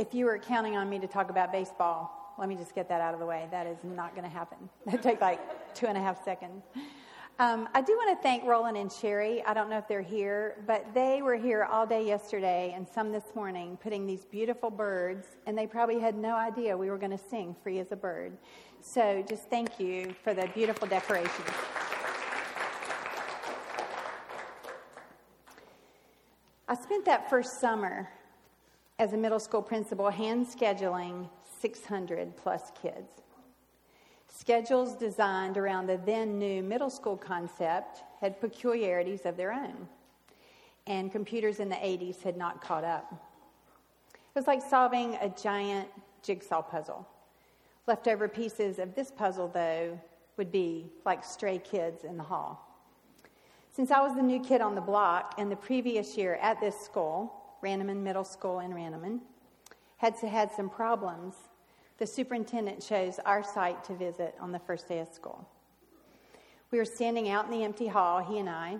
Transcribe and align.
if 0.00 0.14
you 0.14 0.24
were 0.24 0.38
counting 0.38 0.78
on 0.78 0.88
me 0.88 0.98
to 0.98 1.06
talk 1.06 1.28
about 1.28 1.52
baseball, 1.52 2.34
let 2.38 2.48
me 2.48 2.56
just 2.56 2.74
get 2.74 2.88
that 2.88 3.02
out 3.02 3.12
of 3.12 3.20
the 3.20 3.26
way. 3.26 3.46
That 3.50 3.66
is 3.66 3.76
not 3.84 4.16
going 4.16 4.24
to 4.24 4.30
happen. 4.30 4.56
It'll 4.86 4.98
take 4.98 5.20
like 5.20 5.74
two 5.74 5.88
and 5.88 5.98
a 5.98 6.00
half 6.00 6.24
seconds. 6.24 6.64
Um, 7.38 7.68
I 7.74 7.82
do 7.82 7.92
want 7.96 8.18
to 8.18 8.22
thank 8.22 8.44
Roland 8.44 8.78
and 8.78 8.90
Sherry. 8.90 9.44
I 9.44 9.52
don't 9.52 9.68
know 9.68 9.76
if 9.76 9.86
they're 9.86 10.00
here, 10.00 10.56
but 10.66 10.86
they 10.94 11.20
were 11.20 11.36
here 11.36 11.64
all 11.64 11.86
day 11.86 12.06
yesterday 12.06 12.72
and 12.74 12.88
some 12.88 13.12
this 13.12 13.24
morning 13.34 13.78
putting 13.82 14.06
these 14.06 14.24
beautiful 14.24 14.70
birds, 14.70 15.26
and 15.46 15.56
they 15.56 15.66
probably 15.66 15.98
had 15.98 16.16
no 16.16 16.34
idea 16.34 16.74
we 16.74 16.88
were 16.88 16.98
going 16.98 17.12
to 17.16 17.22
sing 17.22 17.54
Free 17.62 17.78
as 17.78 17.92
a 17.92 17.96
Bird. 17.96 18.32
So 18.80 19.22
just 19.28 19.50
thank 19.50 19.78
you 19.78 20.14
for 20.24 20.32
the 20.32 20.48
beautiful 20.54 20.88
decorations. 20.88 21.30
I 26.66 26.74
spent 26.74 27.04
that 27.04 27.28
first 27.28 27.60
summer 27.60 28.08
as 29.00 29.14
a 29.14 29.16
middle 29.16 29.40
school 29.40 29.62
principal 29.62 30.10
hand 30.10 30.46
scheduling 30.46 31.26
600 31.62 32.36
plus 32.36 32.70
kids. 32.82 33.22
Schedules 34.28 34.94
designed 34.94 35.56
around 35.56 35.86
the 35.86 35.98
then 36.04 36.38
new 36.38 36.62
middle 36.62 36.90
school 36.90 37.16
concept 37.16 38.02
had 38.20 38.38
peculiarities 38.42 39.24
of 39.24 39.38
their 39.38 39.52
own, 39.52 39.88
and 40.86 41.10
computers 41.10 41.60
in 41.60 41.70
the 41.70 41.76
80s 41.76 42.20
had 42.22 42.36
not 42.36 42.60
caught 42.60 42.84
up. 42.84 43.10
It 44.12 44.38
was 44.38 44.46
like 44.46 44.60
solving 44.60 45.14
a 45.22 45.30
giant 45.30 45.88
jigsaw 46.22 46.60
puzzle. 46.60 47.08
Leftover 47.86 48.28
pieces 48.28 48.78
of 48.78 48.94
this 48.94 49.10
puzzle, 49.10 49.48
though, 49.48 49.98
would 50.36 50.52
be 50.52 50.92
like 51.06 51.24
stray 51.24 51.56
kids 51.58 52.04
in 52.04 52.18
the 52.18 52.22
hall. 52.22 52.66
Since 53.72 53.90
I 53.90 54.02
was 54.02 54.14
the 54.14 54.22
new 54.22 54.40
kid 54.40 54.60
on 54.60 54.74
the 54.74 54.82
block, 54.82 55.36
and 55.38 55.50
the 55.50 55.56
previous 55.56 56.18
year 56.18 56.34
at 56.42 56.60
this 56.60 56.78
school, 56.78 57.39
Ranneman 57.62 58.02
Middle 58.02 58.24
School 58.24 58.60
in 58.60 58.72
Ranneman, 58.72 59.20
had 59.98 60.16
had 60.16 60.50
some 60.50 60.70
problems 60.70 61.34
the 62.00 62.06
superintendent 62.06 62.80
chose 62.80 63.20
our 63.26 63.44
site 63.44 63.84
to 63.84 63.94
visit 63.94 64.34
on 64.40 64.52
the 64.52 64.58
first 64.58 64.88
day 64.88 65.00
of 65.00 65.08
school. 65.08 65.46
We 66.70 66.78
were 66.78 66.86
standing 66.86 67.28
out 67.28 67.44
in 67.44 67.50
the 67.50 67.62
empty 67.62 67.86
hall, 67.86 68.20
he 68.20 68.38
and 68.38 68.48
I, 68.48 68.78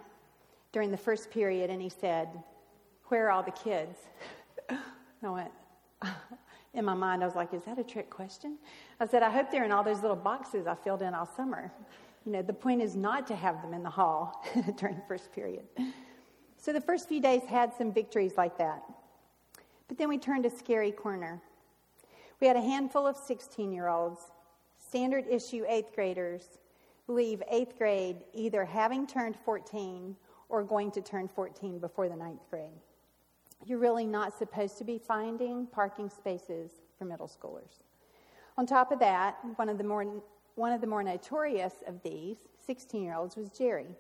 during 0.73 0.91
the 0.91 0.97
first 0.97 1.31
period, 1.31 1.69
and 1.69 1.83
he 1.83 1.91
said, 1.91 2.29
Where 3.09 3.27
are 3.27 3.31
all 3.31 3.43
the 3.43 3.51
kids? 3.51 3.99
I 4.71 5.29
went, 5.29 5.51
in 6.75 6.85
my 6.87 6.95
mind, 6.95 7.23
I 7.23 7.27
was 7.27 7.35
like, 7.35 7.53
Is 7.53 7.65
that 7.65 7.79
a 7.79 7.85
trick 7.85 8.09
question? 8.09 8.57
I 9.01 9.07
said, 9.07 9.23
I 9.23 9.29
hope 9.29 9.51
they're 9.51 9.65
in 9.65 9.73
all 9.73 9.85
those 9.85 10.01
little 10.01 10.17
boxes 10.17 10.67
I 10.67 10.75
filled 10.75 11.03
in 11.03 11.13
all 11.13 11.27
summer. 11.27 11.71
You 12.25 12.33
know, 12.33 12.43
the 12.43 12.55
point 12.55 12.81
is 12.81 12.97
not 12.97 13.27
to 13.27 13.37
have 13.37 13.61
them 13.61 13.75
in 13.75 13.83
the 13.83 13.91
hall 13.91 14.47
during 14.77 14.99
first 15.07 15.31
period. 15.33 15.65
So 16.61 16.75
the 16.75 16.81
first 16.81 17.09
few 17.09 17.23
days 17.23 17.43
had 17.49 17.73
some 17.73 17.91
victories 17.91 18.35
like 18.37 18.59
that. 18.59 18.83
But 19.89 19.97
then 19.97 20.11
we 20.11 20.19
turned 20.19 20.45
a 20.45 20.51
scary 20.51 20.93
corner. 20.93 21.41
We 22.39 22.47
had 22.47 22.57
a 22.57 22.61
handful 22.61 23.07
of 23.07 23.17
16 23.17 23.73
year 23.73 23.89
olds, 23.89 24.21
standard 24.79 25.25
issue 25.27 25.65
eighth 25.67 25.95
graders, 25.95 26.59
leave 27.09 27.43
eighth 27.51 27.79
grade 27.79 28.19
either 28.35 28.65
having 28.65 29.07
turned 29.07 29.37
14 29.37 30.15
or 30.51 30.63
going 30.63 30.91
to 30.91 31.01
turn 31.01 31.29
14 31.29 31.79
before 31.79 32.11
the 32.11 32.17
ninth 32.17 32.43
grade. 32.51 32.79
You're 33.65 33.79
really 33.79 34.07
not 34.07 34.37
supposed 34.37 34.77
to 34.79 34.85
be 34.85 34.99
finding 34.99 35.67
parking 35.67 36.11
spaces 36.11 36.73
for 36.99 37.07
middle 37.07 37.29
schoolers. 37.29 37.85
On 38.59 38.67
top 38.67 38.93
of 38.93 38.99
that, 38.99 39.39
one 39.57 39.71
of 39.71 39.79
the 39.79 39.85
more, 39.85 40.05
one 40.57 40.73
of 40.73 40.83
the 40.83 40.87
more 40.87 41.03
notorious 41.03 41.77
of 41.87 42.03
these 42.03 42.37
16 42.67 43.03
year 43.03 43.15
olds 43.15 43.37
was 43.37 43.49
Jerry. 43.49 43.97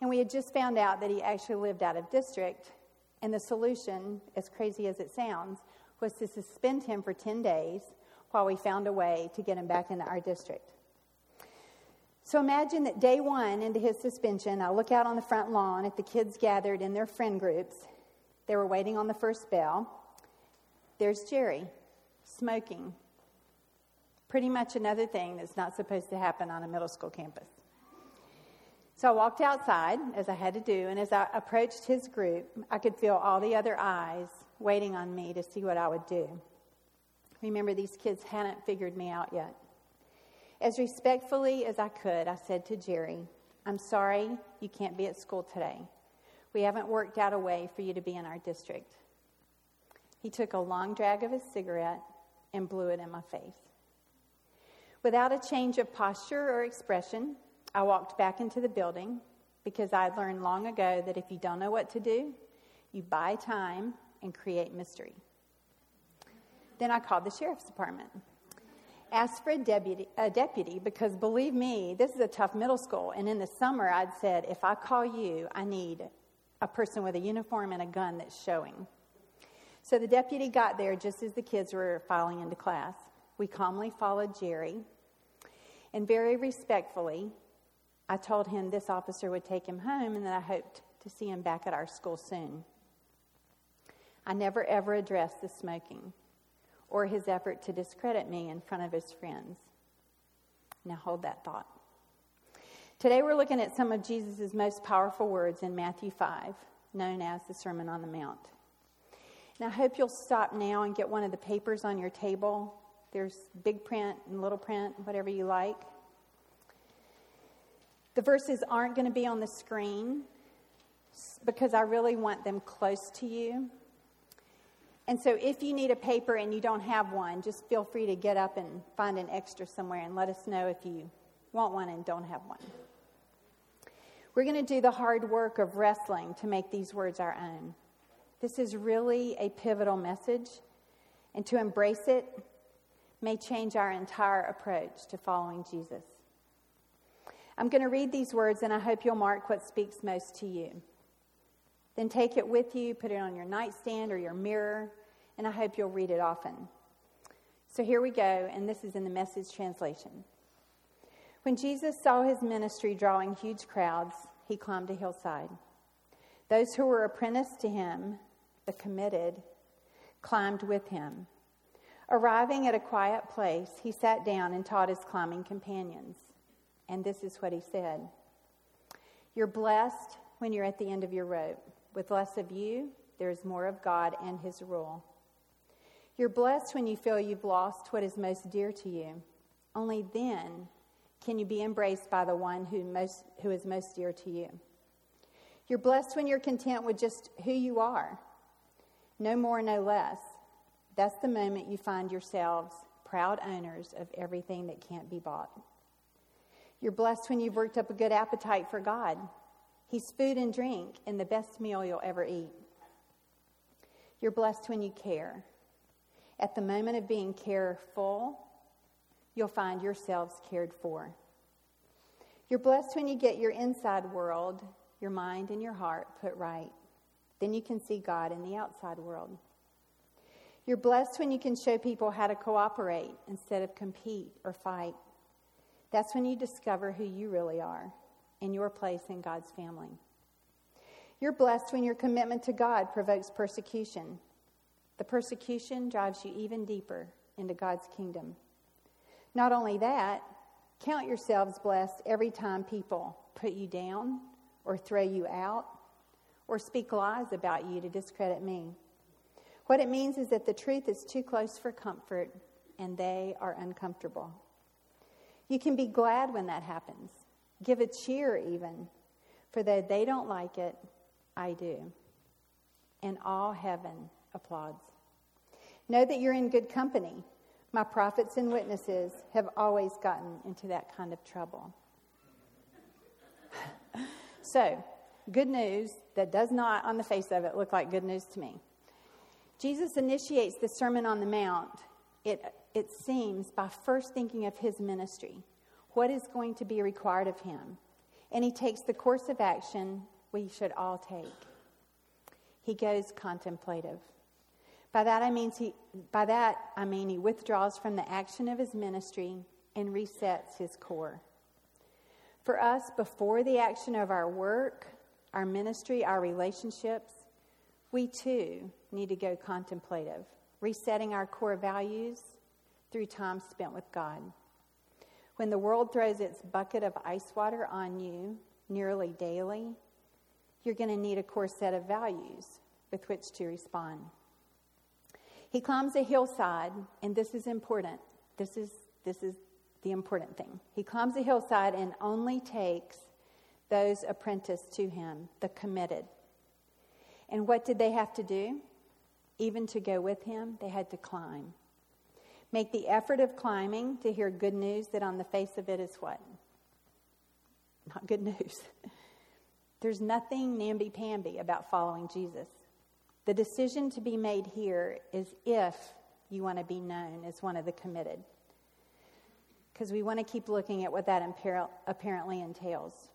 And 0.00 0.08
we 0.08 0.18
had 0.18 0.30
just 0.30 0.52
found 0.52 0.78
out 0.78 1.00
that 1.00 1.10
he 1.10 1.22
actually 1.22 1.56
lived 1.56 1.82
out 1.82 1.96
of 1.96 2.08
district, 2.10 2.72
and 3.22 3.34
the 3.34 3.40
solution, 3.40 4.20
as 4.36 4.48
crazy 4.48 4.86
as 4.86 5.00
it 5.00 5.10
sounds, 5.10 5.58
was 6.00 6.12
to 6.14 6.28
suspend 6.28 6.84
him 6.84 7.02
for 7.02 7.12
10 7.12 7.42
days 7.42 7.82
while 8.30 8.46
we 8.46 8.56
found 8.56 8.86
a 8.86 8.92
way 8.92 9.30
to 9.34 9.42
get 9.42 9.58
him 9.58 9.66
back 9.66 9.90
into 9.90 10.04
our 10.04 10.20
district. 10.20 10.68
So 12.22 12.38
imagine 12.38 12.84
that 12.84 13.00
day 13.00 13.20
one 13.20 13.62
into 13.62 13.80
his 13.80 13.98
suspension, 13.98 14.60
I 14.60 14.68
look 14.68 14.92
out 14.92 15.06
on 15.06 15.16
the 15.16 15.22
front 15.22 15.50
lawn 15.50 15.86
at 15.86 15.96
the 15.96 16.02
kids 16.02 16.36
gathered 16.36 16.82
in 16.82 16.92
their 16.92 17.06
friend 17.06 17.40
groups. 17.40 17.86
They 18.46 18.54
were 18.54 18.66
waiting 18.66 18.98
on 18.98 19.08
the 19.08 19.14
first 19.14 19.50
bell. 19.50 19.90
There's 20.98 21.24
Jerry, 21.24 21.66
smoking. 22.24 22.92
Pretty 24.28 24.50
much 24.50 24.76
another 24.76 25.06
thing 25.06 25.38
that's 25.38 25.56
not 25.56 25.74
supposed 25.74 26.10
to 26.10 26.18
happen 26.18 26.50
on 26.50 26.64
a 26.64 26.68
middle 26.68 26.88
school 26.88 27.08
campus. 27.08 27.48
So 28.98 29.06
I 29.06 29.12
walked 29.12 29.40
outside, 29.40 30.00
as 30.16 30.28
I 30.28 30.34
had 30.34 30.54
to 30.54 30.60
do, 30.60 30.88
and 30.88 30.98
as 30.98 31.12
I 31.12 31.28
approached 31.32 31.84
his 31.84 32.08
group, 32.08 32.48
I 32.68 32.78
could 32.78 32.96
feel 32.96 33.14
all 33.14 33.38
the 33.38 33.54
other 33.54 33.78
eyes 33.78 34.26
waiting 34.58 34.96
on 34.96 35.14
me 35.14 35.32
to 35.34 35.42
see 35.44 35.62
what 35.62 35.76
I 35.76 35.86
would 35.86 36.04
do. 36.06 36.28
Remember, 37.40 37.74
these 37.74 37.96
kids 37.96 38.24
hadn't 38.24 38.66
figured 38.66 38.96
me 38.96 39.08
out 39.08 39.28
yet. 39.32 39.54
As 40.60 40.80
respectfully 40.80 41.64
as 41.64 41.78
I 41.78 41.90
could, 41.90 42.26
I 42.26 42.34
said 42.34 42.66
to 42.66 42.76
Jerry, 42.76 43.20
I'm 43.66 43.78
sorry 43.78 44.30
you 44.58 44.68
can't 44.68 44.96
be 44.96 45.06
at 45.06 45.16
school 45.16 45.44
today. 45.44 45.78
We 46.52 46.62
haven't 46.62 46.88
worked 46.88 47.18
out 47.18 47.32
a 47.32 47.38
way 47.38 47.70
for 47.76 47.82
you 47.82 47.94
to 47.94 48.00
be 48.00 48.16
in 48.16 48.26
our 48.26 48.38
district. 48.38 48.94
He 50.20 50.28
took 50.28 50.54
a 50.54 50.58
long 50.58 50.94
drag 50.94 51.22
of 51.22 51.30
his 51.30 51.44
cigarette 51.54 52.02
and 52.52 52.68
blew 52.68 52.88
it 52.88 52.98
in 52.98 53.12
my 53.12 53.22
face. 53.30 53.70
Without 55.04 55.30
a 55.30 55.48
change 55.48 55.78
of 55.78 55.94
posture 55.94 56.50
or 56.50 56.64
expression, 56.64 57.36
I 57.78 57.82
walked 57.82 58.18
back 58.18 58.40
into 58.40 58.60
the 58.60 58.68
building 58.68 59.20
because 59.62 59.92
I'd 59.92 60.16
learned 60.16 60.42
long 60.42 60.66
ago 60.66 61.00
that 61.06 61.16
if 61.16 61.26
you 61.30 61.38
don't 61.38 61.60
know 61.60 61.70
what 61.70 61.88
to 61.90 62.00
do, 62.00 62.34
you 62.90 63.04
buy 63.04 63.36
time 63.36 63.94
and 64.20 64.34
create 64.34 64.74
mystery. 64.74 65.14
Then 66.80 66.90
I 66.90 66.98
called 66.98 67.22
the 67.22 67.30
sheriff's 67.30 67.66
department. 67.66 68.08
Asked 69.12 69.44
for 69.44 69.50
a 69.50 69.58
deputy, 69.58 70.08
a 70.18 70.28
deputy 70.28 70.80
because 70.80 71.14
believe 71.14 71.54
me, 71.54 71.94
this 71.96 72.16
is 72.16 72.20
a 72.20 72.26
tough 72.26 72.52
middle 72.52 72.78
school. 72.78 73.12
And 73.16 73.28
in 73.28 73.38
the 73.38 73.46
summer, 73.46 73.88
I'd 73.88 74.12
said, 74.20 74.44
if 74.50 74.64
I 74.64 74.74
call 74.74 75.04
you, 75.04 75.46
I 75.52 75.62
need 75.62 76.02
a 76.60 76.66
person 76.66 77.04
with 77.04 77.14
a 77.14 77.20
uniform 77.20 77.70
and 77.70 77.80
a 77.80 77.86
gun 77.86 78.18
that's 78.18 78.42
showing. 78.42 78.88
So 79.82 80.00
the 80.00 80.08
deputy 80.08 80.48
got 80.48 80.78
there 80.78 80.96
just 80.96 81.22
as 81.22 81.32
the 81.32 81.42
kids 81.42 81.72
were 81.72 82.02
filing 82.08 82.40
into 82.40 82.56
class. 82.56 82.94
We 83.38 83.46
calmly 83.46 83.92
followed 84.00 84.36
Jerry, 84.36 84.78
and 85.94 86.08
very 86.08 86.36
respectfully, 86.36 87.30
I 88.08 88.16
told 88.16 88.48
him 88.48 88.70
this 88.70 88.88
officer 88.88 89.30
would 89.30 89.44
take 89.44 89.66
him 89.66 89.80
home 89.80 90.16
and 90.16 90.24
that 90.24 90.32
I 90.32 90.40
hoped 90.40 90.80
to 91.02 91.10
see 91.10 91.26
him 91.26 91.42
back 91.42 91.66
at 91.66 91.74
our 91.74 91.86
school 91.86 92.16
soon. 92.16 92.64
I 94.26 94.32
never 94.32 94.64
ever 94.64 94.94
addressed 94.94 95.40
the 95.40 95.48
smoking 95.48 96.12
or 96.90 97.06
his 97.06 97.28
effort 97.28 97.62
to 97.62 97.72
discredit 97.72 98.28
me 98.28 98.48
in 98.48 98.60
front 98.60 98.82
of 98.82 98.92
his 98.92 99.12
friends. 99.12 99.58
Now 100.84 100.96
hold 100.96 101.22
that 101.22 101.44
thought. 101.44 101.66
Today 102.98 103.22
we're 103.22 103.34
looking 103.34 103.60
at 103.60 103.76
some 103.76 103.92
of 103.92 104.02
Jesus' 104.02 104.54
most 104.54 104.82
powerful 104.82 105.28
words 105.28 105.62
in 105.62 105.74
Matthew 105.74 106.10
5, 106.10 106.54
known 106.94 107.22
as 107.22 107.42
the 107.46 107.54
Sermon 107.54 107.88
on 107.88 108.00
the 108.00 108.08
Mount. 108.08 108.38
Now 109.60 109.66
I 109.66 109.70
hope 109.70 109.98
you'll 109.98 110.08
stop 110.08 110.54
now 110.54 110.82
and 110.82 110.94
get 110.94 111.08
one 111.08 111.24
of 111.24 111.30
the 111.30 111.36
papers 111.36 111.84
on 111.84 111.98
your 111.98 112.10
table. 112.10 112.74
There's 113.12 113.36
big 113.64 113.84
print 113.84 114.16
and 114.28 114.40
little 114.40 114.58
print, 114.58 114.94
whatever 115.04 115.28
you 115.28 115.44
like. 115.44 115.76
The 118.18 118.22
verses 118.22 118.64
aren't 118.68 118.96
going 118.96 119.04
to 119.04 119.12
be 119.12 119.28
on 119.28 119.38
the 119.38 119.46
screen 119.46 120.22
because 121.44 121.72
I 121.72 121.82
really 121.82 122.16
want 122.16 122.42
them 122.42 122.58
close 122.58 123.10
to 123.10 123.26
you. 123.26 123.70
And 125.06 125.20
so 125.20 125.38
if 125.40 125.62
you 125.62 125.72
need 125.72 125.92
a 125.92 125.96
paper 125.96 126.34
and 126.34 126.52
you 126.52 126.60
don't 126.60 126.80
have 126.80 127.12
one, 127.12 127.42
just 127.42 127.64
feel 127.68 127.84
free 127.84 128.06
to 128.06 128.16
get 128.16 128.36
up 128.36 128.56
and 128.56 128.82
find 128.96 129.20
an 129.20 129.28
extra 129.30 129.68
somewhere 129.68 130.00
and 130.00 130.16
let 130.16 130.28
us 130.28 130.48
know 130.48 130.66
if 130.66 130.78
you 130.82 131.08
want 131.52 131.72
one 131.72 131.90
and 131.90 132.04
don't 132.04 132.24
have 132.24 132.40
one. 132.48 132.58
We're 134.34 134.42
going 134.42 134.66
to 134.66 134.74
do 134.74 134.80
the 134.80 134.90
hard 134.90 135.30
work 135.30 135.60
of 135.60 135.76
wrestling 135.76 136.34
to 136.40 136.48
make 136.48 136.72
these 136.72 136.92
words 136.92 137.20
our 137.20 137.36
own. 137.40 137.72
This 138.40 138.58
is 138.58 138.74
really 138.74 139.36
a 139.38 139.50
pivotal 139.50 139.96
message, 139.96 140.48
and 141.36 141.46
to 141.46 141.56
embrace 141.56 142.08
it 142.08 142.24
may 143.22 143.36
change 143.36 143.76
our 143.76 143.92
entire 143.92 144.40
approach 144.40 145.06
to 145.10 145.16
following 145.16 145.64
Jesus. 145.70 146.17
I'm 147.58 147.68
going 147.68 147.82
to 147.82 147.88
read 147.88 148.12
these 148.12 148.32
words, 148.32 148.62
and 148.62 148.72
I 148.72 148.78
hope 148.78 149.04
you'll 149.04 149.16
mark 149.16 149.50
what 149.50 149.66
speaks 149.66 150.04
most 150.04 150.36
to 150.36 150.46
you. 150.46 150.80
Then 151.96 152.08
take 152.08 152.36
it 152.36 152.46
with 152.46 152.76
you, 152.76 152.94
put 152.94 153.10
it 153.10 153.16
on 153.16 153.34
your 153.34 153.44
nightstand 153.44 154.12
or 154.12 154.16
your 154.16 154.32
mirror, 154.32 154.92
and 155.36 155.44
I 155.44 155.50
hope 155.50 155.76
you'll 155.76 155.90
read 155.90 156.10
it 156.10 156.20
often. 156.20 156.54
So 157.66 157.84
here 157.84 158.00
we 158.00 158.10
go, 158.10 158.48
and 158.52 158.68
this 158.68 158.84
is 158.84 158.94
in 158.94 159.02
the 159.02 159.10
message 159.10 159.52
translation. 159.52 160.22
When 161.42 161.56
Jesus 161.56 162.00
saw 162.00 162.22
his 162.22 162.42
ministry 162.42 162.94
drawing 162.94 163.34
huge 163.34 163.66
crowds, 163.66 164.14
he 164.46 164.56
climbed 164.56 164.90
a 164.90 164.94
hillside. 164.94 165.50
Those 166.48 166.76
who 166.76 166.86
were 166.86 167.04
apprenticed 167.04 167.60
to 167.62 167.68
him, 167.68 168.20
the 168.66 168.72
committed, 168.72 169.34
climbed 170.22 170.62
with 170.62 170.86
him. 170.88 171.26
Arriving 172.08 172.68
at 172.68 172.76
a 172.76 172.80
quiet 172.80 173.28
place, 173.28 173.70
he 173.82 173.90
sat 173.90 174.24
down 174.24 174.52
and 174.52 174.64
taught 174.64 174.88
his 174.88 175.04
climbing 175.04 175.42
companions. 175.42 176.16
And 176.88 177.04
this 177.04 177.22
is 177.22 177.36
what 177.36 177.52
he 177.52 177.60
said 177.60 178.00
You're 179.34 179.46
blessed 179.46 180.18
when 180.38 180.52
you're 180.52 180.64
at 180.64 180.78
the 180.78 180.90
end 180.90 181.04
of 181.04 181.12
your 181.12 181.26
rope. 181.26 181.62
With 181.94 182.10
less 182.10 182.36
of 182.36 182.50
you, 182.50 182.90
there 183.18 183.30
is 183.30 183.44
more 183.44 183.66
of 183.66 183.82
God 183.82 184.14
and 184.24 184.38
His 184.40 184.62
rule. 184.62 185.04
You're 186.16 186.28
blessed 186.28 186.74
when 186.74 186.86
you 186.86 186.96
feel 186.96 187.18
you've 187.18 187.44
lost 187.44 187.92
what 187.92 188.02
is 188.02 188.16
most 188.16 188.50
dear 188.50 188.72
to 188.72 188.88
you. 188.88 189.22
Only 189.74 190.04
then 190.12 190.68
can 191.24 191.38
you 191.38 191.44
be 191.44 191.62
embraced 191.62 192.10
by 192.10 192.24
the 192.24 192.34
one 192.34 192.64
who, 192.64 192.82
most, 192.84 193.24
who 193.42 193.50
is 193.50 193.64
most 193.64 193.96
dear 193.96 194.12
to 194.12 194.30
you. 194.30 194.48
You're 195.68 195.78
blessed 195.78 196.16
when 196.16 196.26
you're 196.26 196.38
content 196.38 196.84
with 196.84 196.98
just 196.98 197.30
who 197.44 197.52
you 197.52 197.78
are, 197.78 198.18
no 199.18 199.36
more, 199.36 199.60
no 199.60 199.82
less. 199.82 200.18
That's 200.96 201.18
the 201.18 201.28
moment 201.28 201.68
you 201.68 201.76
find 201.76 202.10
yourselves 202.10 202.74
proud 203.04 203.38
owners 203.46 203.94
of 203.98 204.08
everything 204.16 204.66
that 204.68 204.86
can't 204.86 205.10
be 205.10 205.18
bought. 205.18 205.50
You're 206.80 206.92
blessed 206.92 207.28
when 207.28 207.40
you've 207.40 207.56
worked 207.56 207.78
up 207.78 207.90
a 207.90 207.94
good 207.94 208.12
appetite 208.12 208.66
for 208.70 208.80
God. 208.80 209.18
He's 209.88 210.10
food 210.10 210.36
and 210.36 210.52
drink 210.52 210.96
and 211.06 211.18
the 211.18 211.24
best 211.24 211.60
meal 211.60 211.84
you'll 211.84 212.00
ever 212.04 212.24
eat. 212.24 212.50
You're 214.20 214.30
blessed 214.30 214.68
when 214.68 214.82
you 214.82 214.90
care. 214.90 215.44
At 216.40 216.54
the 216.54 216.60
moment 216.60 216.96
of 216.96 217.08
being 217.08 217.34
careful, 217.34 218.38
you'll 219.34 219.48
find 219.48 219.82
yourselves 219.82 220.36
cared 220.48 220.72
for. 220.72 221.10
You're 222.48 222.58
blessed 222.58 222.94
when 222.96 223.08
you 223.08 223.16
get 223.16 223.38
your 223.38 223.50
inside 223.50 224.04
world, 224.12 224.62
your 225.00 225.10
mind 225.10 225.50
and 225.50 225.62
your 225.62 225.72
heart 225.72 226.06
put 226.20 226.34
right. 226.36 226.70
Then 227.40 227.54
you 227.54 227.62
can 227.62 227.80
see 227.80 227.98
God 227.98 228.32
in 228.32 228.42
the 228.42 228.56
outside 228.56 228.98
world. 228.98 229.36
You're 230.66 230.76
blessed 230.76 231.18
when 231.18 231.30
you 231.30 231.38
can 231.38 231.56
show 231.56 231.78
people 231.78 232.10
how 232.10 232.26
to 232.26 232.34
cooperate 232.34 233.12
instead 233.28 233.62
of 233.62 233.74
compete 233.74 234.32
or 234.44 234.52
fight. 234.52 234.94
That's 235.90 236.14
when 236.14 236.24
you 236.24 236.36
discover 236.36 236.92
who 236.92 237.04
you 237.04 237.30
really 237.30 237.60
are 237.60 237.92
and 238.42 238.54
your 238.54 238.70
place 238.70 239.02
in 239.08 239.20
God's 239.20 239.50
family. 239.50 239.88
You're 241.20 241.32
blessed 241.32 241.72
when 241.72 241.82
your 241.82 241.94
commitment 241.94 242.42
to 242.44 242.52
God 242.52 242.92
provokes 242.92 243.30
persecution. 243.30 244.18
The 244.98 245.04
persecution 245.04 245.88
drives 245.88 246.24
you 246.24 246.32
even 246.36 246.64
deeper 246.64 247.08
into 247.36 247.54
God's 247.54 247.88
kingdom. 247.96 248.36
Not 249.34 249.52
only 249.52 249.78
that, 249.78 250.22
count 250.84 251.08
yourselves 251.08 251.58
blessed 251.58 252.02
every 252.06 252.30
time 252.30 252.62
people 252.64 253.16
put 253.34 253.52
you 253.52 253.66
down 253.66 254.20
or 254.64 254.76
throw 254.76 255.02
you 255.02 255.26
out 255.26 255.66
or 256.46 256.58
speak 256.58 256.92
lies 256.92 257.32
about 257.32 257.66
you 257.66 257.80
to 257.80 257.88
discredit 257.88 258.42
me. 258.42 258.74
What 259.66 259.80
it 259.80 259.88
means 259.88 260.18
is 260.18 260.30
that 260.30 260.46
the 260.46 260.54
truth 260.54 260.88
is 260.88 261.04
too 261.04 261.22
close 261.22 261.58
for 261.58 261.72
comfort 261.72 262.34
and 262.78 262.96
they 262.96 263.34
are 263.40 263.56
uncomfortable. 263.58 264.32
You 265.48 265.58
can 265.58 265.76
be 265.76 265.86
glad 265.86 266.32
when 266.32 266.46
that 266.46 266.62
happens. 266.62 267.10
Give 267.62 267.80
a 267.80 267.86
cheer, 267.86 268.36
even. 268.36 268.86
For 269.52 269.62
though 269.62 269.84
they 269.86 270.04
don't 270.04 270.28
like 270.28 270.58
it, 270.58 270.76
I 271.36 271.52
do. 271.52 271.92
And 273.02 273.16
all 273.24 273.52
heaven 273.52 274.10
applauds. 274.34 274.82
Know 275.88 276.04
that 276.04 276.20
you're 276.20 276.34
in 276.34 276.50
good 276.50 276.68
company. 276.68 277.24
My 277.72 277.84
prophets 277.84 278.36
and 278.36 278.52
witnesses 278.52 279.12
have 279.34 279.48
always 279.56 279.92
gotten 280.02 280.38
into 280.44 280.66
that 280.68 280.94
kind 280.94 281.12
of 281.12 281.24
trouble. 281.24 281.74
so, 284.42 284.82
good 285.32 285.48
news 285.48 285.92
that 286.14 286.32
does 286.32 286.50
not, 286.50 286.84
on 286.84 286.96
the 286.96 287.04
face 287.04 287.30
of 287.30 287.44
it, 287.44 287.56
look 287.56 287.72
like 287.72 287.90
good 287.90 288.04
news 288.04 288.24
to 288.24 288.40
me. 288.40 288.60
Jesus 289.58 289.96
initiates 289.96 290.56
the 290.56 290.68
Sermon 290.68 291.04
on 291.04 291.20
the 291.20 291.26
Mount, 291.26 291.70
it, 292.28 292.54
it 292.74 292.90
seems, 292.90 293.50
by 293.50 293.68
first 293.68 294.14
thinking 294.14 294.46
of 294.46 294.56
his 294.56 294.78
ministry. 294.80 295.42
What 295.92 296.10
is 296.10 296.28
going 296.32 296.54
to 296.56 296.64
be 296.64 296.82
required 296.82 297.26
of 297.26 297.40
him? 297.40 297.78
And 298.30 298.44
he 298.44 298.52
takes 298.52 298.82
the 298.82 298.94
course 298.94 299.28
of 299.28 299.40
action 299.40 300.02
we 300.32 300.48
should 300.48 300.72
all 300.76 300.98
take. 300.98 301.24
He 302.60 302.74
goes 302.74 303.12
contemplative. 303.16 303.98
By 304.92 305.04
that 305.04 305.22
I 305.22 305.30
mean 305.30 305.50
he, 305.50 305.74
by 306.12 306.26
that 306.26 306.56
I 306.76 306.84
mean 306.84 307.08
he 307.08 307.18
withdraws 307.18 307.78
from 307.78 307.96
the 307.96 308.10
action 308.10 308.48
of 308.48 308.58
his 308.58 308.74
ministry 308.74 309.36
and 309.74 309.88
resets 309.88 310.56
his 310.58 310.76
core. 310.78 311.20
For 312.44 312.60
us, 312.60 312.90
before 312.96 313.42
the 313.42 313.58
action 313.58 313.94
of 313.94 314.10
our 314.10 314.28
work, 314.28 314.86
our 315.34 315.46
ministry, 315.46 316.04
our 316.04 316.20
relationships, 316.20 317.12
we 317.92 318.06
too 318.06 318.70
need 318.92 319.08
to 319.10 319.16
go 319.16 319.36
contemplative, 319.36 320.24
resetting 320.60 321.14
our 321.14 321.26
core 321.26 321.56
values 321.56 322.20
through 322.90 323.06
time 323.06 323.40
spent 323.50 323.72
with 323.72 323.90
God. 323.92 324.20
When 325.36 325.50
the 325.50 325.58
world 325.58 325.92
throws 325.92 326.20
its 326.20 326.42
bucket 326.42 326.82
of 326.82 326.94
ice 327.04 327.32
water 327.34 327.66
on 327.66 327.98
you 327.98 328.36
nearly 328.68 329.14
daily, 329.18 329.68
you're 330.64 330.74
going 330.74 330.90
to 330.90 330.96
need 330.96 331.18
a 331.18 331.22
core 331.22 331.48
set 331.48 331.74
of 331.74 331.86
values 331.86 332.58
with 332.90 333.08
which 333.08 333.32
to 333.32 333.46
respond. 333.46 334.00
He 335.50 335.60
climbs 335.60 335.96
a 335.96 336.02
hillside, 336.02 336.72
and 337.02 337.14
this 337.14 337.34
is 337.34 337.46
important. 337.46 338.00
This 338.36 338.56
is, 338.56 338.70
this 339.04 339.22
is 339.22 339.34
the 339.82 339.92
important 339.92 340.36
thing. 340.36 340.60
He 340.74 340.82
climbs 340.82 341.16
a 341.16 341.22
hillside 341.22 341.74
and 341.74 341.92
only 342.00 342.40
takes 342.40 342.98
those 343.70 344.04
apprenticed 344.08 344.72
to 344.72 344.88
him, 344.88 345.28
the 345.40 345.48
committed. 345.50 346.04
And 347.28 347.46
what 347.46 347.64
did 347.64 347.78
they 347.78 347.92
have 347.92 348.12
to 348.14 348.22
do? 348.22 348.60
Even 349.38 349.66
to 349.68 349.80
go 349.80 350.00
with 350.00 350.22
him, 350.24 350.58
they 350.60 350.68
had 350.68 350.90
to 350.90 350.96
climb. 350.96 351.52
Make 352.52 352.72
the 352.72 352.88
effort 352.88 353.20
of 353.20 353.36
climbing 353.36 353.98
to 353.98 354.12
hear 354.12 354.30
good 354.30 354.54
news 354.54 354.88
that 354.88 355.02
on 355.02 355.18
the 355.18 355.24
face 355.24 355.58
of 355.58 355.68
it 355.68 355.80
is 355.80 355.96
what? 356.00 356.20
Not 357.86 358.06
good 358.06 358.22
news. 358.22 358.62
There's 359.80 360.00
nothing 360.00 360.58
namby 360.58 360.90
pamby 360.90 361.38
about 361.38 361.70
following 361.70 362.08
Jesus. 362.12 362.48
The 363.26 363.34
decision 363.34 363.90
to 363.90 364.00
be 364.00 364.16
made 364.16 364.46
here 364.46 364.98
is 365.12 365.34
if 365.44 365.76
you 366.30 366.42
want 366.42 366.58
to 366.58 366.64
be 366.64 366.80
known 366.80 367.24
as 367.26 367.42
one 367.42 367.56
of 367.56 367.64
the 367.64 367.72
committed. 367.72 368.18
Because 369.72 369.92
we 369.92 370.02
want 370.02 370.18
to 370.18 370.24
keep 370.24 370.48
looking 370.48 370.84
at 370.84 370.90
what 370.90 371.06
that 371.06 371.22
apparently 371.86 372.40
entails. 372.40 373.08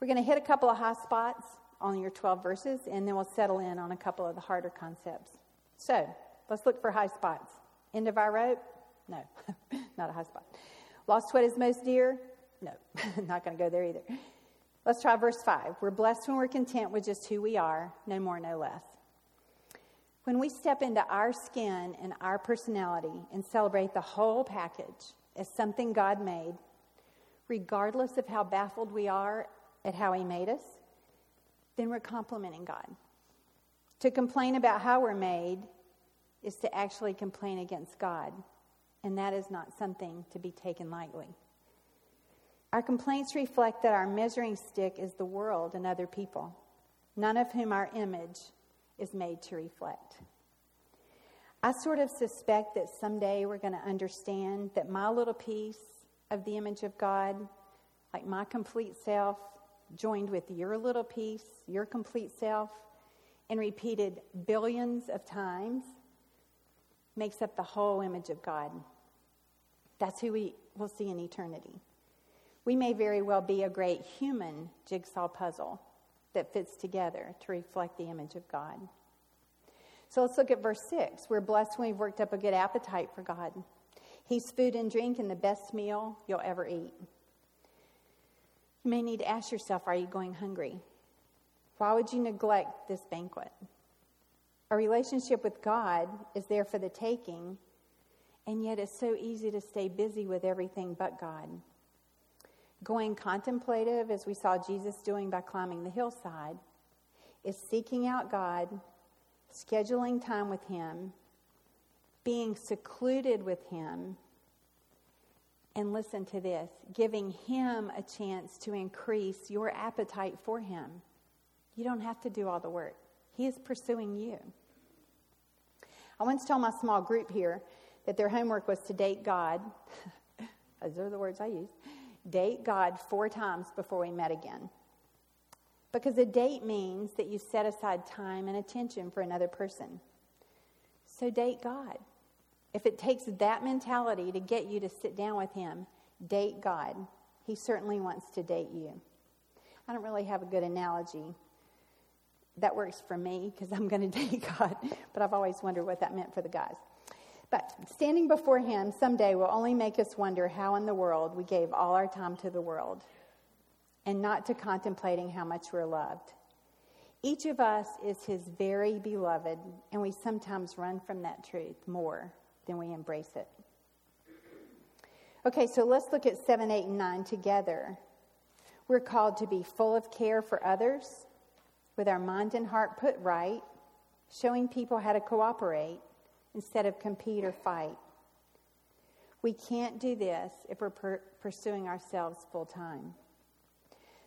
We're 0.00 0.06
going 0.06 0.16
to 0.16 0.22
hit 0.22 0.38
a 0.38 0.40
couple 0.40 0.70
of 0.70 0.78
hot 0.78 1.02
spots 1.02 1.44
on 1.80 1.98
your 1.98 2.10
12 2.10 2.42
verses, 2.42 2.80
and 2.90 3.06
then 3.06 3.14
we'll 3.14 3.24
settle 3.24 3.58
in 3.58 3.78
on 3.78 3.92
a 3.92 3.96
couple 3.96 4.26
of 4.26 4.34
the 4.34 4.40
harder 4.40 4.70
concepts. 4.70 5.30
So, 5.76 6.08
let's 6.48 6.66
look 6.66 6.80
for 6.80 6.90
high 6.90 7.06
spots. 7.06 7.52
End 7.94 8.06
of 8.06 8.18
our 8.18 8.32
rope? 8.32 8.62
No, 9.08 9.22
not 9.98 10.10
a 10.10 10.12
high 10.12 10.24
spot. 10.24 10.44
Lost 11.06 11.32
what 11.34 11.42
is 11.42 11.56
most 11.56 11.84
dear? 11.84 12.18
No, 12.62 12.72
not 13.26 13.44
going 13.44 13.56
to 13.56 13.62
go 13.62 13.70
there 13.70 13.84
either. 13.84 14.02
Let's 14.84 15.02
try 15.02 15.16
verse 15.16 15.42
5. 15.42 15.76
We're 15.80 15.90
blessed 15.90 16.28
when 16.28 16.36
we're 16.36 16.48
content 16.48 16.90
with 16.90 17.04
just 17.04 17.28
who 17.28 17.42
we 17.42 17.56
are, 17.56 17.92
no 18.06 18.18
more, 18.18 18.40
no 18.40 18.58
less. 18.58 18.82
When 20.24 20.38
we 20.38 20.48
step 20.48 20.82
into 20.82 21.04
our 21.08 21.32
skin 21.32 21.96
and 22.02 22.12
our 22.20 22.38
personality 22.38 23.22
and 23.32 23.44
celebrate 23.44 23.94
the 23.94 24.00
whole 24.00 24.44
package 24.44 25.14
as 25.36 25.48
something 25.48 25.92
God 25.92 26.22
made, 26.22 26.54
regardless 27.48 28.16
of 28.16 28.26
how 28.26 28.44
baffled 28.44 28.92
we 28.92 29.08
are 29.08 29.46
at 29.84 29.94
how 29.94 30.12
He 30.12 30.24
made 30.24 30.48
us, 30.48 30.62
then 31.76 31.88
we're 31.88 32.00
complimenting 32.00 32.64
God. 32.64 32.86
To 34.00 34.10
complain 34.10 34.56
about 34.56 34.80
how 34.80 35.00
we're 35.00 35.14
made 35.14 35.58
is 36.42 36.56
to 36.56 36.74
actually 36.74 37.14
complain 37.14 37.58
against 37.58 37.98
God, 37.98 38.32
and 39.04 39.18
that 39.18 39.34
is 39.34 39.50
not 39.50 39.76
something 39.78 40.24
to 40.32 40.38
be 40.38 40.52
taken 40.52 40.90
lightly. 40.90 41.28
Our 42.72 42.82
complaints 42.82 43.34
reflect 43.34 43.82
that 43.82 43.92
our 43.92 44.06
measuring 44.06 44.56
stick 44.56 44.94
is 44.98 45.14
the 45.14 45.24
world 45.24 45.74
and 45.74 45.86
other 45.86 46.06
people, 46.06 46.56
none 47.16 47.36
of 47.36 47.50
whom 47.52 47.72
our 47.72 47.90
image 47.94 48.38
is 48.98 49.12
made 49.12 49.42
to 49.42 49.56
reflect. 49.56 50.16
I 51.62 51.72
sort 51.72 51.98
of 51.98 52.08
suspect 52.08 52.74
that 52.76 52.88
someday 53.00 53.44
we're 53.44 53.58
going 53.58 53.74
to 53.74 53.88
understand 53.88 54.70
that 54.74 54.88
my 54.88 55.10
little 55.10 55.34
piece 55.34 55.76
of 56.30 56.44
the 56.44 56.56
image 56.56 56.84
of 56.84 56.96
God, 56.96 57.36
like 58.14 58.26
my 58.26 58.44
complete 58.44 58.94
self, 59.04 59.36
joined 59.96 60.30
with 60.30 60.44
your 60.50 60.76
little 60.78 61.04
piece, 61.04 61.44
your 61.66 61.86
complete 61.86 62.30
self, 62.30 62.70
and 63.48 63.58
repeated 63.58 64.20
billions 64.46 65.08
of 65.08 65.24
times, 65.24 65.84
makes 67.16 67.42
up 67.42 67.56
the 67.56 67.62
whole 67.62 68.00
image 68.00 68.30
of 68.30 68.40
God. 68.42 68.70
That's 69.98 70.20
who 70.20 70.32
we 70.32 70.54
will 70.76 70.88
see 70.88 71.08
in 71.08 71.18
eternity. 71.18 71.80
We 72.64 72.76
may 72.76 72.92
very 72.92 73.22
well 73.22 73.40
be 73.40 73.64
a 73.64 73.68
great 73.68 74.02
human 74.02 74.70
jigsaw 74.88 75.28
puzzle 75.28 75.80
that 76.34 76.52
fits 76.52 76.76
together 76.76 77.34
to 77.40 77.52
reflect 77.52 77.98
the 77.98 78.04
image 78.04 78.34
of 78.34 78.46
God. 78.48 78.78
So 80.08 80.22
let's 80.22 80.38
look 80.38 80.50
at 80.50 80.62
verse 80.62 80.82
6. 80.88 81.26
We're 81.28 81.40
blessed 81.40 81.78
when 81.78 81.88
we've 81.88 81.98
worked 81.98 82.20
up 82.20 82.32
a 82.32 82.38
good 82.38 82.54
appetite 82.54 83.10
for 83.14 83.22
God. 83.22 83.52
He's 84.24 84.50
food 84.50 84.74
and 84.74 84.90
drink 84.90 85.18
and 85.18 85.30
the 85.30 85.36
best 85.36 85.74
meal 85.74 86.18
you'll 86.26 86.42
ever 86.44 86.66
eat. 86.66 86.92
You 88.84 88.90
may 88.90 89.02
need 89.02 89.18
to 89.18 89.28
ask 89.28 89.52
yourself 89.52 89.82
are 89.86 89.94
you 89.94 90.06
going 90.06 90.34
hungry? 90.34 90.80
Why 91.78 91.94
would 91.94 92.12
you 92.12 92.20
neglect 92.20 92.88
this 92.88 93.02
banquet? 93.10 93.52
A 94.70 94.76
relationship 94.76 95.42
with 95.42 95.62
God 95.62 96.08
is 96.34 96.46
there 96.46 96.64
for 96.64 96.78
the 96.78 96.88
taking, 96.88 97.58
and 98.46 98.62
yet 98.64 98.78
it's 98.78 98.96
so 98.96 99.16
easy 99.18 99.50
to 99.50 99.60
stay 99.60 99.88
busy 99.88 100.26
with 100.26 100.44
everything 100.44 100.94
but 100.98 101.20
God. 101.20 101.48
Going 102.84 103.14
contemplative, 103.14 104.10
as 104.10 104.26
we 104.26 104.34
saw 104.34 104.56
Jesus 104.56 104.96
doing 105.02 105.28
by 105.28 105.40
climbing 105.40 105.82
the 105.82 105.90
hillside, 105.90 106.56
is 107.44 107.56
seeking 107.56 108.06
out 108.06 108.30
God, 108.30 108.68
scheduling 109.52 110.24
time 110.24 110.48
with 110.48 110.62
Him, 110.68 111.12
being 112.24 112.54
secluded 112.54 113.42
with 113.42 113.66
Him, 113.68 114.16
and 115.76 115.92
listen 115.92 116.24
to 116.26 116.40
this 116.40 116.70
giving 116.94 117.30
Him 117.46 117.90
a 117.96 118.02
chance 118.02 118.58
to 118.58 118.72
increase 118.72 119.50
your 119.50 119.70
appetite 119.70 120.36
for 120.42 120.60
Him. 120.60 120.90
You 121.76 121.84
don't 121.84 122.00
have 122.00 122.20
to 122.22 122.30
do 122.30 122.48
all 122.48 122.60
the 122.60 122.70
work, 122.70 122.96
He 123.36 123.46
is 123.46 123.58
pursuing 123.58 124.16
you. 124.16 124.38
I 126.18 126.24
once 126.24 126.44
told 126.44 126.60
my 126.60 126.70
small 126.70 127.00
group 127.00 127.30
here 127.30 127.62
that 128.04 128.16
their 128.16 128.28
homework 128.28 128.68
was 128.68 128.80
to 128.80 128.92
date 128.92 129.22
God. 129.22 129.60
Those 130.82 130.98
are 130.98 131.10
the 131.10 131.18
words 131.18 131.40
I 131.40 131.46
use. 131.46 131.70
Date 132.28 132.64
God 132.64 132.98
four 132.98 133.28
times 133.28 133.68
before 133.74 134.00
we 134.00 134.10
met 134.10 134.30
again. 134.30 134.68
Because 135.92 136.18
a 136.18 136.26
date 136.26 136.64
means 136.64 137.12
that 137.14 137.26
you 137.26 137.38
set 137.38 137.66
aside 137.66 138.06
time 138.06 138.48
and 138.48 138.56
attention 138.58 139.10
for 139.10 139.22
another 139.22 139.48
person. 139.48 140.00
So 141.06 141.30
date 141.30 141.62
God. 141.62 141.98
If 142.72 142.86
it 142.86 142.98
takes 142.98 143.24
that 143.24 143.64
mentality 143.64 144.30
to 144.32 144.40
get 144.40 144.66
you 144.66 144.80
to 144.80 144.88
sit 144.88 145.16
down 145.16 145.36
with 145.36 145.52
Him, 145.52 145.86
date 146.26 146.60
God. 146.60 146.96
He 147.46 147.54
certainly 147.54 148.00
wants 148.00 148.30
to 148.32 148.42
date 148.42 148.68
you. 148.72 149.00
I 149.88 149.92
don't 149.92 150.04
really 150.04 150.24
have 150.24 150.42
a 150.42 150.46
good 150.46 150.62
analogy. 150.62 151.24
That 152.58 152.76
works 152.76 153.02
for 153.06 153.16
me 153.16 153.52
because 153.54 153.72
I'm 153.72 153.88
going 153.88 154.02
to 154.10 154.18
date 154.18 154.44
God, 154.58 154.76
but 155.12 155.22
I've 155.22 155.32
always 155.32 155.56
wondered 155.62 155.84
what 155.84 156.00
that 156.00 156.14
meant 156.14 156.32
for 156.32 156.42
the 156.42 156.48
guys. 156.48 156.76
But 157.50 157.72
standing 157.92 158.28
before 158.28 158.60
Him 158.60 158.92
someday 158.98 159.34
will 159.34 159.50
only 159.50 159.74
make 159.74 159.98
us 159.98 160.16
wonder 160.16 160.46
how 160.46 160.76
in 160.76 160.86
the 160.86 160.94
world 160.94 161.34
we 161.36 161.42
gave 161.42 161.72
all 161.72 161.94
our 161.94 162.06
time 162.06 162.36
to 162.38 162.50
the 162.50 162.60
world 162.60 163.04
and 164.06 164.22
not 164.22 164.46
to 164.46 164.54
contemplating 164.54 165.30
how 165.30 165.44
much 165.44 165.72
we're 165.72 165.84
loved. 165.84 166.32
Each 167.22 167.44
of 167.44 167.60
us 167.60 167.86
is 168.02 168.24
his 168.24 168.48
very 168.56 168.98
beloved, 168.98 169.58
and 169.92 170.00
we 170.00 170.10
sometimes 170.10 170.78
run 170.78 171.00
from 171.00 171.20
that 171.22 171.44
truth 171.44 171.76
more 171.86 172.32
than 172.66 172.78
we 172.78 172.92
embrace 172.92 173.30
it. 173.36 173.48
Okay, 175.46 175.66
so 175.66 175.84
let's 175.84 176.12
look 176.12 176.26
at 176.26 176.36
7, 176.44 176.70
8, 176.70 176.84
and 176.84 176.98
9 176.98 177.24
together. 177.24 177.96
We're 178.88 179.00
called 179.00 179.36
to 179.38 179.46
be 179.46 179.62
full 179.62 179.96
of 179.96 180.10
care 180.10 180.42
for 180.42 180.64
others, 180.66 181.26
with 181.96 182.08
our 182.08 182.18
mind 182.18 182.54
and 182.54 182.66
heart 182.66 182.98
put 182.98 183.16
right, 183.20 183.62
showing 184.30 184.68
people 184.68 184.98
how 184.98 185.12
to 185.12 185.20
cooperate 185.20 185.98
instead 186.54 186.86
of 186.86 186.98
compete 186.98 187.44
or 187.44 187.52
fight. 187.52 187.96
We 189.42 189.52
can't 189.54 189.98
do 189.98 190.14
this 190.14 190.52
if 190.68 190.80
we're 190.80 190.90
per- 190.90 191.22
pursuing 191.40 191.88
ourselves 191.88 192.46
full 192.52 192.66
time. 192.66 193.14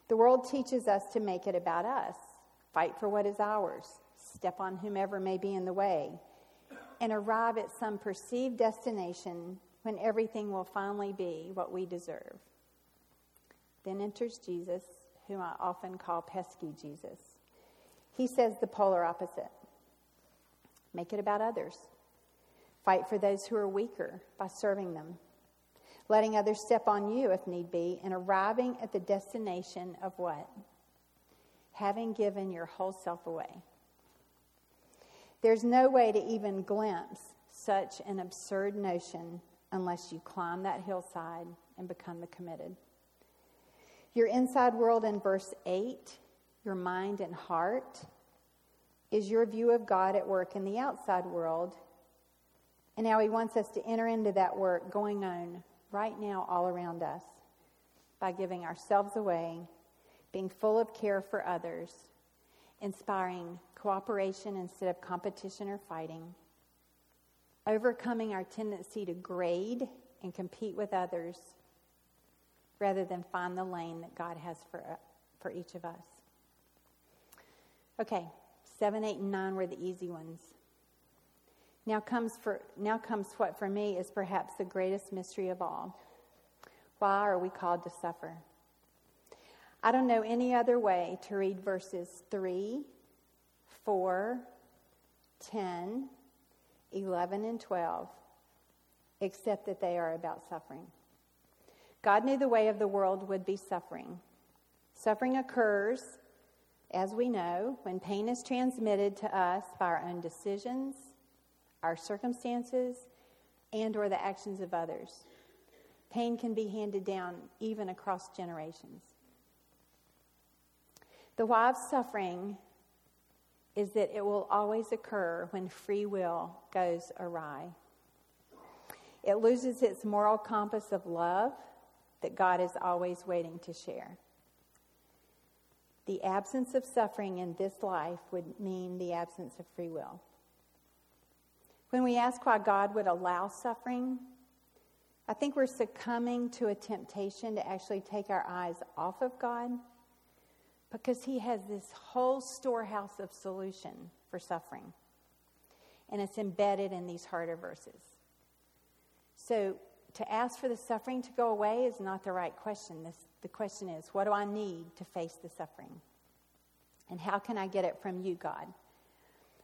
The 0.07 0.17
world 0.17 0.49
teaches 0.49 0.87
us 0.87 1.13
to 1.13 1.19
make 1.19 1.45
it 1.45 1.55
about 1.55 1.85
us, 1.85 2.15
fight 2.73 2.93
for 2.99 3.07
what 3.07 3.25
is 3.25 3.39
ours, 3.39 3.85
step 4.15 4.59
on 4.59 4.77
whomever 4.77 5.19
may 5.19 5.37
be 5.37 5.53
in 5.53 5.65
the 5.65 5.73
way, 5.73 6.19
and 7.03 7.12
arrive 7.12 7.57
at 7.57 7.69
some 7.69 7.98
perceived 7.98 8.57
destination 8.57 9.60
when 9.81 10.00
everything 10.00 10.51
will 10.51 10.63
finally 10.63 11.12
be 11.12 11.51
what 11.53 11.72
we 11.72 11.86
deserve. 11.86 12.39
Then 13.83 14.00
enters 14.00 14.38
Jesus, 14.38 14.83
whom 15.27 15.41
I 15.41 15.53
often 15.60 15.98
call 15.98 16.22
pesky 16.22 16.74
Jesus. 16.81 17.19
He 18.15 18.25
says 18.25 18.53
the 18.60 18.67
polar 18.67 19.03
opposite 19.03 19.51
make 20.95 21.12
it 21.12 21.19
about 21.19 21.41
others. 21.41 21.75
Fight 22.86 23.10
for 23.10 23.17
those 23.17 23.48
who 23.48 23.55
are 23.57 23.67
weaker 23.67 24.22
by 24.38 24.48
serving 24.48 24.93
them 24.93 25.17
letting 26.10 26.36
others 26.36 26.60
step 26.60 26.88
on 26.88 27.10
you 27.10 27.31
if 27.31 27.48
need 27.48 27.72
be, 27.72 28.00
and 28.03 28.13
arriving 28.13 28.77
at 28.81 28.91
the 28.91 29.00
destination 29.00 29.95
of 30.01 30.13
what? 30.17 30.48
Having 31.74 32.13
given 32.13 32.51
your 32.51 32.65
whole 32.65 32.91
self 32.91 33.25
away. 33.25 33.63
There's 35.43 35.65
no 35.65 35.89
way 35.89 36.13
to 36.13 36.25
even 36.25 36.63
glimpse 36.63 37.19
such 37.51 38.01
an 38.07 38.19
absurd 38.19 38.77
notion 38.77 39.41
unless 39.73 40.12
you 40.12 40.21
climb 40.23 40.63
that 40.63 40.81
hillside 40.83 41.47
and 41.77 41.85
become 41.85 42.21
the 42.21 42.27
committed. 42.27 42.77
Your 44.13 44.27
inside 44.27 44.73
world 44.73 45.03
in 45.03 45.19
verse 45.19 45.53
8, 45.65 46.17
your 46.63 46.75
mind 46.75 47.19
and 47.19 47.35
heart, 47.35 48.00
is 49.12 49.29
your 49.29 49.45
view 49.45 49.71
of 49.71 49.85
God 49.85 50.15
at 50.15 50.25
work 50.25 50.55
in 50.55 50.63
the 50.63 50.79
outside 50.79 51.25
world. 51.25 51.75
And 52.95 53.05
now 53.05 53.19
he 53.19 53.27
wants 53.27 53.57
us 53.57 53.69
to 53.71 53.85
enter 53.85 54.07
into 54.07 54.31
that 54.31 54.55
work 54.55 54.91
going 54.91 55.25
on 55.25 55.62
right 55.91 56.17
now 56.19 56.45
all 56.50 56.67
around 56.67 57.03
us 57.03 57.23
by 58.19 58.31
giving 58.31 58.63
ourselves 58.63 59.17
away, 59.17 59.59
being 60.31 60.47
full 60.47 60.79
of 60.79 60.93
care 60.93 61.21
for 61.21 61.45
others, 61.45 61.91
inspiring 62.81 63.59
cooperation 63.83 64.55
instead 64.55 64.87
of 64.87 65.01
competition 65.01 65.67
or 65.67 65.77
fighting, 65.77 66.23
overcoming 67.67 68.33
our 68.33 68.45
tendency 68.45 69.05
to 69.05 69.13
grade 69.13 69.89
and 70.23 70.33
compete 70.33 70.73
with 70.73 70.93
others 70.93 71.35
rather 72.79 73.03
than 73.03 73.25
find 73.29 73.57
the 73.57 73.63
lane 73.63 73.99
that 73.99 74.15
God 74.15 74.37
has 74.37 74.55
for, 74.71 74.79
uh, 74.79 74.95
for 75.41 75.51
each 75.51 75.75
of 75.75 75.83
us. 75.83 76.21
Okay, 77.99 78.25
7, 78.79 79.03
8, 79.03 79.17
and 79.17 79.31
9 79.31 79.55
were 79.55 79.67
the 79.67 79.85
easy 79.85 80.09
ones. 80.09 80.39
Now 81.85 81.99
comes, 81.99 82.37
for, 82.37 82.61
now 82.77 82.97
comes 82.97 83.33
what 83.35 83.59
for 83.59 83.67
me 83.67 83.97
is 83.97 84.09
perhaps 84.09 84.53
the 84.57 84.63
greatest 84.63 85.11
mystery 85.11 85.49
of 85.49 85.61
all. 85.61 85.99
Why 86.99 87.17
are 87.17 87.37
we 87.37 87.49
called 87.49 87.83
to 87.83 87.91
suffer? 88.01 88.37
I 89.83 89.91
don't 89.91 90.07
know 90.07 90.21
any 90.21 90.53
other 90.53 90.79
way 90.79 91.19
to 91.27 91.35
read 91.35 91.59
verses 91.59 92.23
3, 92.31 92.85
4, 93.85 94.39
10, 95.51 96.09
11, 96.91 97.45
and 97.45 97.59
12 97.59 98.09
except 99.21 99.65
that 99.65 99.79
they 99.79 99.97
are 99.97 100.13
about 100.13 100.41
suffering. 100.49 100.85
God 102.01 102.25
knew 102.25 102.37
the 102.37 102.49
way 102.49 102.67
of 102.67 102.79
the 102.79 102.87
world 102.87 103.29
would 103.29 103.45
be 103.45 103.55
suffering. 103.55 104.19
Suffering 104.93 105.37
occurs, 105.37 106.19
as 106.91 107.13
we 107.13 107.29
know, 107.29 107.79
when 107.83 108.01
pain 108.01 108.27
is 108.27 108.43
transmitted 108.43 109.15
to 109.17 109.37
us 109.37 109.63
by 109.79 109.85
our 109.85 110.03
own 110.05 110.19
decisions 110.19 110.95
our 111.83 111.97
circumstances 111.97 112.95
and 113.73 113.95
or 113.95 114.09
the 114.09 114.23
actions 114.23 114.61
of 114.61 114.73
others. 114.73 115.25
Pain 116.09 116.37
can 116.37 116.53
be 116.53 116.67
handed 116.67 117.03
down 117.03 117.35
even 117.59 117.89
across 117.89 118.29
generations. 118.29 119.03
The 121.35 121.45
why 121.45 121.69
of 121.69 121.77
suffering 121.77 122.57
is 123.75 123.91
that 123.93 124.15
it 124.15 124.23
will 124.23 124.47
always 124.51 124.91
occur 124.91 125.47
when 125.51 125.67
free 125.67 126.05
will 126.05 126.55
goes 126.73 127.11
awry. 127.19 127.65
It 129.23 129.35
loses 129.35 129.81
its 129.81 130.03
moral 130.03 130.37
compass 130.37 130.91
of 130.91 131.05
love 131.05 131.53
that 132.21 132.35
God 132.35 132.61
is 132.61 132.71
always 132.81 133.23
waiting 133.25 133.59
to 133.59 133.73
share. 133.73 134.17
The 136.05 136.23
absence 136.23 136.73
of 136.73 136.85
suffering 136.85 137.39
in 137.39 137.55
this 137.57 137.81
life 137.81 138.19
would 138.31 138.59
mean 138.59 138.97
the 138.97 139.13
absence 139.13 139.55
of 139.59 139.65
free 139.75 139.89
will. 139.89 140.21
When 141.89 142.03
we 142.03 142.17
ask 142.17 142.45
why 142.45 142.57
God 142.57 142.93
would 142.95 143.07
allow 143.07 143.47
suffering, 143.47 144.19
I 145.27 145.33
think 145.33 145.55
we're 145.55 145.67
succumbing 145.67 146.49
to 146.51 146.67
a 146.67 146.75
temptation 146.75 147.55
to 147.55 147.67
actually 147.67 148.01
take 148.01 148.29
our 148.29 148.43
eyes 148.47 148.75
off 148.97 149.21
of 149.21 149.37
God 149.39 149.71
because 150.93 151.25
He 151.25 151.39
has 151.39 151.59
this 151.67 151.91
whole 151.91 152.39
storehouse 152.39 153.19
of 153.19 153.33
solution 153.33 153.91
for 154.31 154.39
suffering. 154.39 154.93
And 156.09 156.21
it's 156.21 156.38
embedded 156.38 156.93
in 156.93 157.07
these 157.07 157.25
harder 157.25 157.57
verses. 157.57 158.01
So 159.35 159.75
to 160.13 160.31
ask 160.31 160.59
for 160.59 160.69
the 160.69 160.77
suffering 160.77 161.21
to 161.23 161.29
go 161.35 161.50
away 161.50 161.85
is 161.85 162.00
not 162.00 162.23
the 162.23 162.31
right 162.31 162.55
question. 162.55 163.03
This, 163.03 163.17
the 163.41 163.47
question 163.47 163.89
is, 163.89 164.07
what 164.13 164.25
do 164.25 164.31
I 164.31 164.45
need 164.45 164.85
to 164.97 165.05
face 165.05 165.33
the 165.41 165.50
suffering? 165.50 166.01
And 167.09 167.19
how 167.19 167.39
can 167.39 167.57
I 167.57 167.67
get 167.67 167.83
it 167.83 167.97
from 168.01 168.19
you, 168.19 168.35
God? 168.35 168.67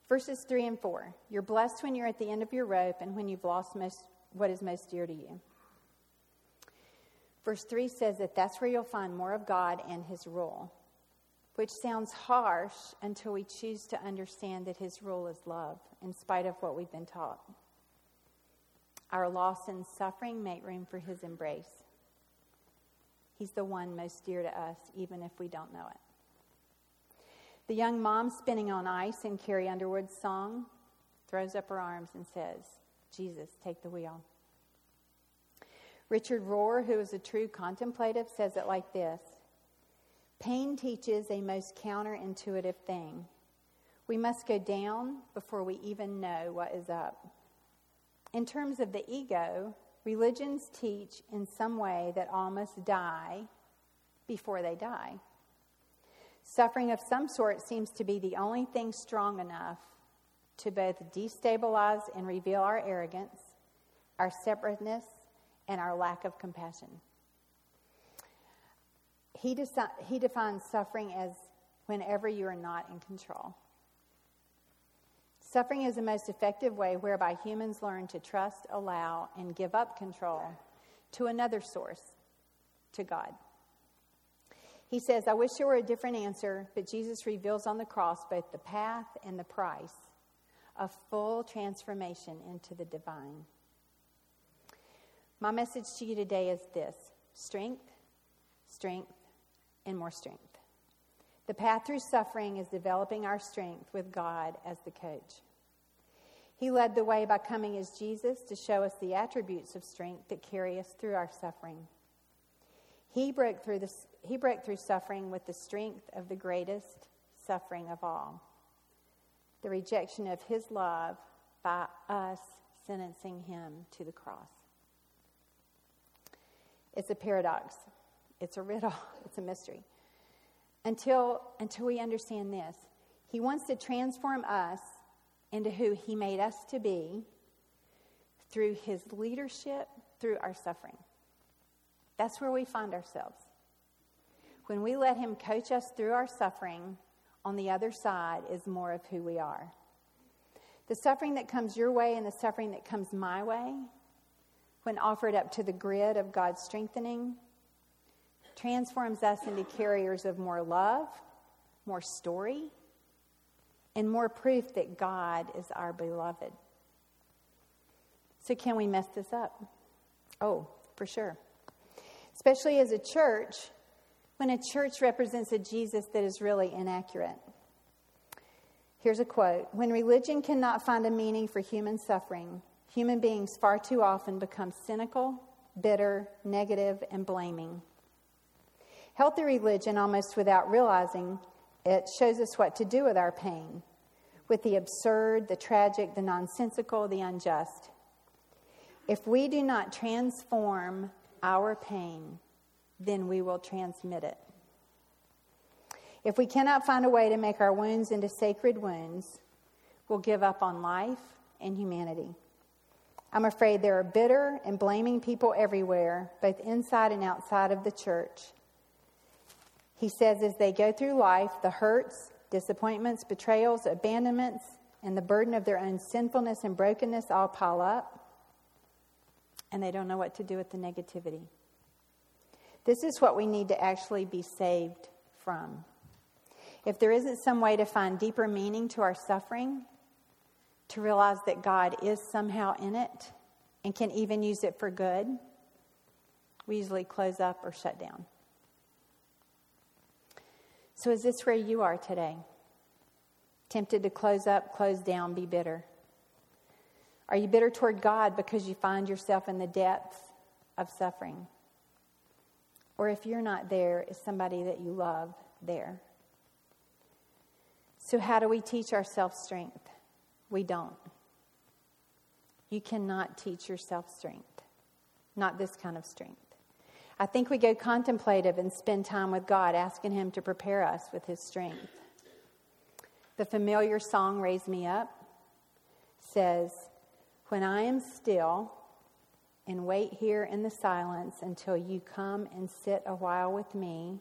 Verses 0.09 0.41
3 0.41 0.65
and 0.65 0.79
4. 0.79 1.13
You're 1.29 1.43
blessed 1.43 1.83
when 1.83 1.93
you're 1.93 2.07
at 2.07 2.17
the 2.17 2.29
end 2.29 2.41
of 2.41 2.51
your 2.51 2.65
rope 2.65 2.97
and 2.99 3.15
when 3.15 3.29
you've 3.29 3.43
lost 3.43 3.75
most, 3.75 4.03
what 4.33 4.49
is 4.49 4.61
most 4.61 4.89
dear 4.89 5.05
to 5.05 5.13
you. 5.13 5.39
Verse 7.45 7.63
3 7.63 7.87
says 7.87 8.17
that 8.17 8.35
that's 8.35 8.59
where 8.59 8.69
you'll 8.69 8.83
find 8.83 9.15
more 9.15 9.33
of 9.33 9.45
God 9.45 9.81
and 9.87 10.03
His 10.03 10.25
rule, 10.25 10.71
which 11.59 11.69
sounds 11.69 12.13
harsh 12.13 12.71
until 13.01 13.33
we 13.33 13.43
choose 13.43 13.85
to 13.85 14.01
understand 14.01 14.65
that 14.65 14.77
His 14.77 15.03
rule 15.03 15.27
is 15.27 15.45
love, 15.45 15.77
in 16.01 16.13
spite 16.13 16.45
of 16.45 16.55
what 16.61 16.73
we've 16.73 16.89
been 16.89 17.05
taught. 17.05 17.41
Our 19.11 19.27
loss 19.27 19.67
and 19.67 19.85
suffering 19.85 20.41
make 20.41 20.65
room 20.65 20.87
for 20.89 20.99
His 20.99 21.21
embrace. 21.21 21.83
He's 23.37 23.51
the 23.51 23.65
one 23.65 23.93
most 23.93 24.23
dear 24.23 24.41
to 24.41 24.57
us, 24.57 24.77
even 24.95 25.21
if 25.21 25.33
we 25.37 25.49
don't 25.49 25.73
know 25.73 25.85
it. 25.89 25.99
The 27.67 27.75
young 27.75 28.01
mom 28.01 28.29
spinning 28.29 28.71
on 28.71 28.87
ice 28.87 29.25
in 29.25 29.37
Carrie 29.37 29.67
Underwood's 29.67 30.15
song 30.15 30.65
throws 31.27 31.55
up 31.55 31.67
her 31.67 31.79
arms 31.81 32.11
and 32.13 32.25
says, 32.25 32.79
Jesus, 33.13 33.57
take 33.61 33.81
the 33.81 33.89
wheel. 33.89 34.23
Richard 36.07 36.47
Rohr, 36.47 36.85
who 36.85 37.01
is 37.01 37.11
a 37.11 37.19
true 37.19 37.49
contemplative, 37.49 38.27
says 38.33 38.55
it 38.55 38.65
like 38.65 38.93
this 38.93 39.19
Pain 40.39 40.77
teaches 40.77 41.29
a 41.29 41.41
most 41.41 41.75
counterintuitive 41.75 42.75
thing. 42.87 43.25
We 44.07 44.17
must 44.17 44.47
go 44.47 44.57
down 44.57 45.17
before 45.33 45.63
we 45.63 45.75
even 45.83 46.21
know 46.21 46.51
what 46.53 46.73
is 46.73 46.89
up. 46.89 47.27
In 48.33 48.45
terms 48.45 48.79
of 48.79 48.93
the 48.93 49.03
ego, 49.07 49.75
religions 50.05 50.69
teach 50.73 51.21
in 51.33 51.45
some 51.45 51.77
way 51.77 52.13
that 52.15 52.29
all 52.31 52.49
must 52.51 52.85
die 52.85 53.41
before 54.27 54.61
they 54.61 54.75
die. 54.75 55.15
Suffering 56.43 56.91
of 56.91 57.01
some 57.01 57.27
sort 57.27 57.61
seems 57.61 57.91
to 57.91 58.03
be 58.03 58.17
the 58.17 58.37
only 58.37 58.65
thing 58.65 58.93
strong 58.93 59.39
enough 59.39 59.79
to 60.57 60.71
both 60.71 61.11
destabilize 61.13 62.03
and 62.15 62.25
reveal 62.25 62.61
our 62.61 62.79
arrogance, 62.85 63.39
our 64.17 64.31
separateness, 64.31 65.03
and 65.67 65.81
our 65.81 65.95
lack 65.95 66.25
of 66.25 66.39
compassion. 66.39 66.87
He, 69.41 69.57
he 70.05 70.19
defines 70.19 70.63
suffering 70.63 71.13
as 71.13 71.31
whenever 71.85 72.27
you 72.27 72.45
are 72.47 72.55
not 72.55 72.87
in 72.91 72.99
control. 72.99 73.55
Suffering 75.39 75.83
is 75.83 75.95
the 75.95 76.01
most 76.01 76.29
effective 76.29 76.77
way 76.77 76.97
whereby 76.97 77.37
humans 77.43 77.81
learn 77.81 78.05
to 78.07 78.19
trust, 78.19 78.67
allow, 78.69 79.29
and 79.37 79.55
give 79.55 79.73
up 79.73 79.97
control 79.97 80.43
to 81.13 81.27
another 81.27 81.61
source, 81.61 82.01
to 82.93 83.03
God. 83.03 83.33
He 84.89 84.99
says, 84.99 85.27
I 85.27 85.33
wish 85.33 85.53
there 85.53 85.67
were 85.67 85.75
a 85.75 85.81
different 85.81 86.17
answer, 86.17 86.67
but 86.75 86.87
Jesus 86.87 87.25
reveals 87.25 87.65
on 87.65 87.77
the 87.77 87.85
cross 87.85 88.25
both 88.29 88.51
the 88.51 88.57
path 88.57 89.07
and 89.25 89.39
the 89.39 89.43
price 89.43 89.93
of 90.75 90.91
full 91.09 91.43
transformation 91.43 92.37
into 92.47 92.75
the 92.75 92.85
divine. 92.85 93.45
My 95.39 95.51
message 95.51 95.85
to 95.97 96.05
you 96.05 96.15
today 96.15 96.49
is 96.49 96.59
this 96.73 96.95
strength, 97.33 97.91
strength, 98.67 99.11
and 99.85 99.97
more 99.97 100.11
strength. 100.11 100.57
The 101.47 101.53
path 101.53 101.85
through 101.85 101.99
suffering 101.99 102.57
is 102.57 102.67
developing 102.67 103.25
our 103.25 103.39
strength 103.39 103.89
with 103.93 104.11
God 104.11 104.55
as 104.65 104.77
the 104.85 104.91
coach. 104.91 105.41
He 106.57 106.71
led 106.71 106.93
the 106.93 107.03
way 107.03 107.25
by 107.25 107.37
coming 107.37 107.77
as 107.77 107.97
Jesus 107.97 108.43
to 108.43 108.55
show 108.55 108.83
us 108.83 108.93
the 108.99 109.15
attributes 109.15 109.75
of 109.75 109.83
strength 109.83 110.27
that 110.29 110.43
carry 110.43 110.79
us 110.79 110.93
through 110.99 111.15
our 111.15 111.29
suffering. 111.39 111.87
He 113.11 113.31
broke 113.31 113.63
through, 113.63 113.79
this, 113.79 114.07
he 114.21 114.37
broke 114.37 114.63
through 114.63 114.77
suffering 114.77 115.31
with 115.31 115.45
the 115.45 115.53
strength 115.53 116.09
of 116.13 116.29
the 116.29 116.35
greatest 116.35 117.07
suffering 117.45 117.89
of 117.89 118.03
all 118.03 118.43
the 119.61 119.69
rejection 119.69 120.27
of 120.27 120.41
his 120.43 120.71
love 120.71 121.17
by 121.63 121.85
us 122.07 122.39
sentencing 122.87 123.41
him 123.43 123.85
to 123.91 124.03
the 124.03 124.11
cross. 124.11 124.49
It's 126.93 127.09
a 127.09 127.15
paradox, 127.15 127.75
it's 128.39 128.57
a 128.57 128.61
riddle, 128.61 128.93
it's 129.25 129.37
a 129.37 129.41
mystery. 129.41 129.83
Until, 130.85 131.41
until 131.59 131.85
we 131.85 131.99
understand 131.99 132.53
this, 132.53 132.75
he 133.27 133.39
wants 133.39 133.65
to 133.67 133.75
transform 133.75 134.43
us 134.45 134.79
into 135.51 135.69
who 135.69 135.95
he 136.05 136.15
made 136.15 136.39
us 136.39 136.65
to 136.69 136.79
be 136.79 137.23
through 138.49 138.75
his 138.83 139.03
leadership, 139.11 139.87
through 140.19 140.37
our 140.41 140.53
suffering. 140.53 140.97
That's 142.17 142.41
where 142.41 142.51
we 142.51 142.65
find 142.65 142.93
ourselves. 142.93 143.37
When 144.65 144.81
we 144.81 144.95
let 144.95 145.17
him 145.17 145.35
coach 145.35 145.71
us 145.71 145.91
through 145.95 146.11
our 146.11 146.27
suffering, 146.27 146.97
on 147.45 147.55
the 147.55 147.69
other 147.69 147.91
side 147.91 148.41
is 148.51 148.67
more 148.67 148.91
of 148.91 149.05
who 149.07 149.21
we 149.23 149.39
are. 149.39 149.71
The 150.87 150.95
suffering 150.95 151.35
that 151.35 151.47
comes 151.47 151.77
your 151.77 151.91
way 151.91 152.15
and 152.15 152.25
the 152.25 152.31
suffering 152.31 152.71
that 152.71 152.83
comes 152.83 153.13
my 153.13 153.43
way, 153.43 153.73
when 154.83 154.97
offered 154.97 155.35
up 155.35 155.51
to 155.53 155.63
the 155.63 155.71
grid 155.71 156.17
of 156.17 156.31
God's 156.31 156.61
strengthening, 156.61 157.35
transforms 158.59 159.23
us 159.23 159.39
into 159.47 159.63
carriers 159.63 160.25
of 160.25 160.37
more 160.37 160.61
love, 160.61 161.07
more 161.85 162.01
story, 162.01 162.63
and 163.95 164.09
more 164.09 164.29
proof 164.29 164.73
that 164.75 164.97
God 164.97 165.47
is 165.57 165.65
our 165.75 165.93
beloved. 165.93 166.51
So, 168.41 168.55
can 168.55 168.75
we 168.75 168.87
mess 168.87 169.07
this 169.15 169.31
up? 169.33 169.63
Oh, 170.41 170.67
for 170.95 171.05
sure. 171.05 171.37
Especially 172.35 172.79
as 172.79 172.91
a 172.91 172.99
church, 172.99 173.55
when 174.37 174.49
a 174.49 174.57
church 174.71 175.01
represents 175.01 175.51
a 175.51 175.59
Jesus 175.59 176.05
that 176.13 176.23
is 176.23 176.39
really 176.39 176.71
inaccurate. 176.73 177.35
Here's 179.01 179.19
a 179.19 179.25
quote 179.25 179.67
When 179.73 179.91
religion 179.91 180.41
cannot 180.41 180.85
find 180.85 181.05
a 181.05 181.11
meaning 181.11 181.47
for 181.47 181.59
human 181.59 181.97
suffering, 181.97 182.61
human 182.93 183.19
beings 183.19 183.57
far 183.59 183.77
too 183.77 184.01
often 184.01 184.39
become 184.39 184.71
cynical, 184.85 185.41
bitter, 185.81 186.27
negative, 186.43 187.03
and 187.11 187.25
blaming. 187.25 187.81
Healthy 189.19 189.43
religion, 189.43 189.97
almost 189.97 190.37
without 190.37 190.71
realizing 190.71 191.37
it, 191.85 192.07
shows 192.17 192.39
us 192.39 192.57
what 192.57 192.73
to 192.77 192.85
do 192.85 193.03
with 193.03 193.17
our 193.17 193.33
pain, 193.33 193.83
with 194.47 194.63
the 194.63 194.77
absurd, 194.77 195.45
the 195.49 195.57
tragic, 195.57 196.15
the 196.15 196.21
nonsensical, 196.21 197.05
the 197.05 197.19
unjust. 197.19 197.89
If 199.09 199.27
we 199.27 199.49
do 199.49 199.61
not 199.61 199.91
transform 199.91 201.11
our 201.43 201.75
pain, 201.75 202.39
then 202.97 203.27
we 203.27 203.41
will 203.41 203.59
transmit 203.59 204.23
it. 204.23 204.37
If 206.23 206.37
we 206.37 206.45
cannot 206.45 206.85
find 206.85 207.03
a 207.03 207.09
way 207.09 207.27
to 207.27 207.35
make 207.35 207.59
our 207.59 207.73
wounds 207.73 208.11
into 208.11 208.29
sacred 208.29 208.77
wounds, 208.77 209.39
we'll 210.07 210.19
give 210.19 210.43
up 210.43 210.63
on 210.63 210.81
life 210.81 211.19
and 211.59 211.77
humanity. 211.77 212.33
I'm 213.33 213.43
afraid 213.43 213.81
there 213.81 213.99
are 213.99 214.03
bitter 214.03 214.61
and 214.63 214.79
blaming 214.79 215.19
people 215.19 215.53
everywhere, 215.57 216.31
both 216.41 216.61
inside 216.61 217.11
and 217.11 217.21
outside 217.21 217.73
of 217.73 217.83
the 217.83 217.91
church. 217.91 218.53
He 219.99 220.07
says 220.07 220.41
as 220.41 220.55
they 220.55 220.71
go 220.71 220.93
through 220.93 221.15
life, 221.15 221.51
the 221.61 221.69
hurts, 221.69 222.31
disappointments, 222.49 223.25
betrayals, 223.25 223.85
abandonments, 223.85 224.63
and 225.03 225.15
the 225.15 225.21
burden 225.21 225.53
of 225.53 225.65
their 225.65 225.77
own 225.77 225.99
sinfulness 225.99 226.63
and 226.63 226.75
brokenness 226.75 227.29
all 227.29 227.49
pile 227.49 227.81
up, 227.81 228.25
and 229.71 229.83
they 229.83 229.91
don't 229.91 230.07
know 230.07 230.17
what 230.17 230.35
to 230.35 230.43
do 230.43 230.55
with 230.55 230.71
the 230.71 230.77
negativity. 230.77 231.41
This 232.85 233.03
is 233.03 233.19
what 233.19 233.35
we 233.35 233.45
need 233.45 233.67
to 233.67 233.83
actually 233.83 234.23
be 234.23 234.41
saved 234.41 235.09
from. 235.43 235.83
If 236.85 236.97
there 236.97 237.11
isn't 237.11 237.37
some 237.37 237.59
way 237.59 237.75
to 237.75 237.85
find 237.85 238.17
deeper 238.17 238.47
meaning 238.47 238.87
to 238.89 239.01
our 239.01 239.13
suffering, 239.13 239.81
to 240.87 241.01
realize 241.01 241.37
that 241.45 241.61
God 241.61 241.97
is 242.01 242.21
somehow 242.21 242.73
in 242.81 242.95
it 242.95 243.31
and 243.83 243.93
can 243.93 244.11
even 244.11 244.43
use 244.43 244.63
it 244.63 244.79
for 244.79 244.89
good, 244.89 245.27
we 246.67 246.77
usually 246.77 247.03
close 247.03 247.41
up 247.41 247.59
or 247.63 247.73
shut 247.73 247.99
down. 247.99 248.25
So, 250.99 251.11
is 251.11 251.23
this 251.23 251.45
where 251.45 251.55
you 251.55 251.81
are 251.81 251.95
today? 251.95 252.35
Tempted 253.69 254.03
to 254.03 254.09
close 254.09 254.47
up, 254.47 254.75
close 254.75 254.99
down, 254.99 255.33
be 255.33 255.45
bitter? 255.45 255.85
Are 257.29 257.37
you 257.37 257.47
bitter 257.47 257.69
toward 257.69 258.01
God 258.01 258.35
because 258.35 258.67
you 258.67 258.75
find 258.75 259.07
yourself 259.07 259.47
in 259.47 259.59
the 259.59 259.67
depths 259.67 260.17
of 260.77 260.89
suffering? 260.89 261.47
Or 262.97 263.07
if 263.07 263.25
you're 263.25 263.41
not 263.41 263.69
there, 263.69 264.03
is 264.09 264.17
somebody 264.17 264.63
that 264.63 264.81
you 264.81 264.91
love 264.91 265.33
there? 265.61 266.01
So, 267.97 268.19
how 268.19 268.39
do 268.39 268.49
we 268.49 268.59
teach 268.59 268.91
ourselves 268.91 269.37
strength? 269.37 269.87
We 270.49 270.63
don't. 270.63 270.91
You 272.69 272.81
cannot 272.81 273.37
teach 273.37 273.69
yourself 273.69 274.13
strength, 274.13 274.63
not 275.37 275.57
this 275.57 275.77
kind 275.77 275.95
of 275.95 276.05
strength. 276.05 276.48
I 277.19 277.25
think 277.25 277.49
we 277.49 277.57
go 277.57 277.75
contemplative 277.75 278.57
and 278.57 278.71
spend 278.71 279.05
time 279.05 279.31
with 279.31 279.45
God, 279.45 279.75
asking 279.75 280.13
Him 280.13 280.31
to 280.31 280.41
prepare 280.41 280.83
us 280.83 281.03
with 281.11 281.25
His 281.25 281.39
strength. 281.39 281.91
The 283.35 283.45
familiar 283.45 283.99
song, 283.99 284.39
Raise 284.39 284.67
Me 284.67 284.85
Up, 284.85 285.11
says, 286.19 286.71
When 287.49 287.63
I 287.63 287.81
am 287.81 287.99
still, 287.99 288.71
and 289.67 289.85
wait 289.85 290.13
here 290.13 290.45
in 290.45 290.63
the 290.63 290.69
silence 290.69 291.37
until 291.41 291.77
you 291.77 291.99
come 291.99 292.47
and 292.55 292.69
sit 292.69 293.03
a 293.05 293.13
while 293.13 293.51
with 293.51 293.75
me, 293.75 294.19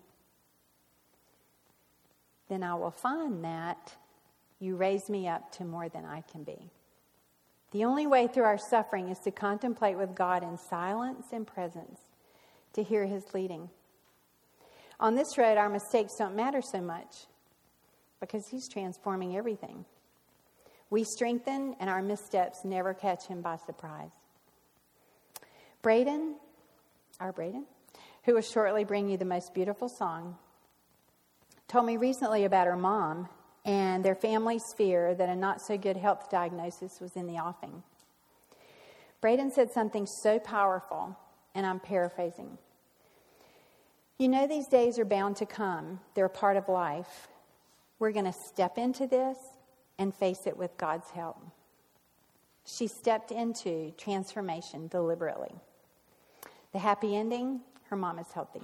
then 2.49 2.63
I 2.63 2.75
will 2.75 2.91
find 2.91 3.45
that 3.45 3.95
you 4.59 4.77
raise 4.77 5.09
me 5.09 5.29
up 5.29 5.53
to 5.53 5.65
more 5.65 5.89
than 5.89 6.05
I 6.05 6.23
can 6.31 6.43
be. 6.43 6.71
The 7.71 7.85
only 7.85 8.07
way 8.07 8.27
through 8.27 8.45
our 8.45 8.59
suffering 8.59 9.09
is 9.09 9.19
to 9.21 9.31
contemplate 9.31 9.97
with 9.97 10.15
God 10.15 10.43
in 10.43 10.59
silence 10.59 11.27
and 11.33 11.47
presence, 11.47 12.01
to 12.79 12.85
hear 12.85 13.07
His 13.07 13.25
leading. 13.35 13.69
On 15.01 15.15
this 15.15 15.37
road, 15.37 15.59
our 15.59 15.69
mistakes 15.69 16.15
don't 16.17 16.37
matter 16.37 16.63
so 16.63 16.81
much 16.81 17.27
because 18.21 18.47
He's 18.49 18.69
transforming 18.69 19.37
everything. 19.37 19.85
We 20.91 21.05
strengthen, 21.05 21.75
and 21.81 21.91
our 21.91 22.03
missteps 22.03 22.65
never 22.65 22.95
catch 22.95 23.27
Him 23.27 23.43
by 23.43 23.57
surprise. 23.67 24.11
Braden, 25.83 26.37
our 27.21 27.33
Braden, 27.33 27.67
who 28.25 28.35
will 28.35 28.43
shortly 28.43 28.85
bring 28.85 29.09
you 29.09 29.17
the 29.17 29.25
most 29.25 29.55
beautiful 29.55 29.89
song, 29.89 30.37
told 31.67 31.85
me 31.85 31.97
recently 31.97 32.45
about 32.45 32.67
her 32.67 32.77
mom 32.77 33.29
and 33.65 34.05
their 34.05 34.15
family's 34.15 34.63
fear 34.77 35.15
that 35.15 35.29
a 35.29 35.37
not 35.37 35.61
so 35.61 35.77
good 35.77 35.97
health 35.97 36.31
diagnosis 36.31 37.01
was 37.01 37.17
in 37.17 37.27
the 37.27 37.35
offing. 37.35 37.83
Braden 39.21 39.51
said 39.51 39.73
something 39.73 40.07
so 40.07 40.39
powerful, 40.39 41.17
and 41.55 41.67
I'm 41.67 41.81
paraphrasing. 41.81 42.57
You 44.19 44.29
know, 44.29 44.49
these 44.49 44.67
days 44.67 44.99
are 44.99 45.05
bound 45.05 45.37
to 45.37 45.47
come, 45.47 46.01
they're 46.15 46.25
a 46.25 46.31
part 46.31 46.57
of 46.57 46.69
life. 46.69 47.29
We're 48.01 48.13
going 48.13 48.25
to 48.25 48.33
step 48.33 48.77
into 48.77 49.07
this 49.07 49.39
and 49.99 50.15
face 50.15 50.47
it 50.47 50.57
with 50.57 50.77
God's 50.77 51.11
help. 51.11 51.41
she 52.65 52.87
stepped 52.87 53.33
into 53.33 53.93
transformation 53.97 54.89
deliberately. 54.89 55.55
The 56.73 56.79
happy 56.79 57.17
ending 57.17 57.61
her 57.89 57.97
mom 57.97 58.19
is 58.19 58.31
healthy. 58.33 58.61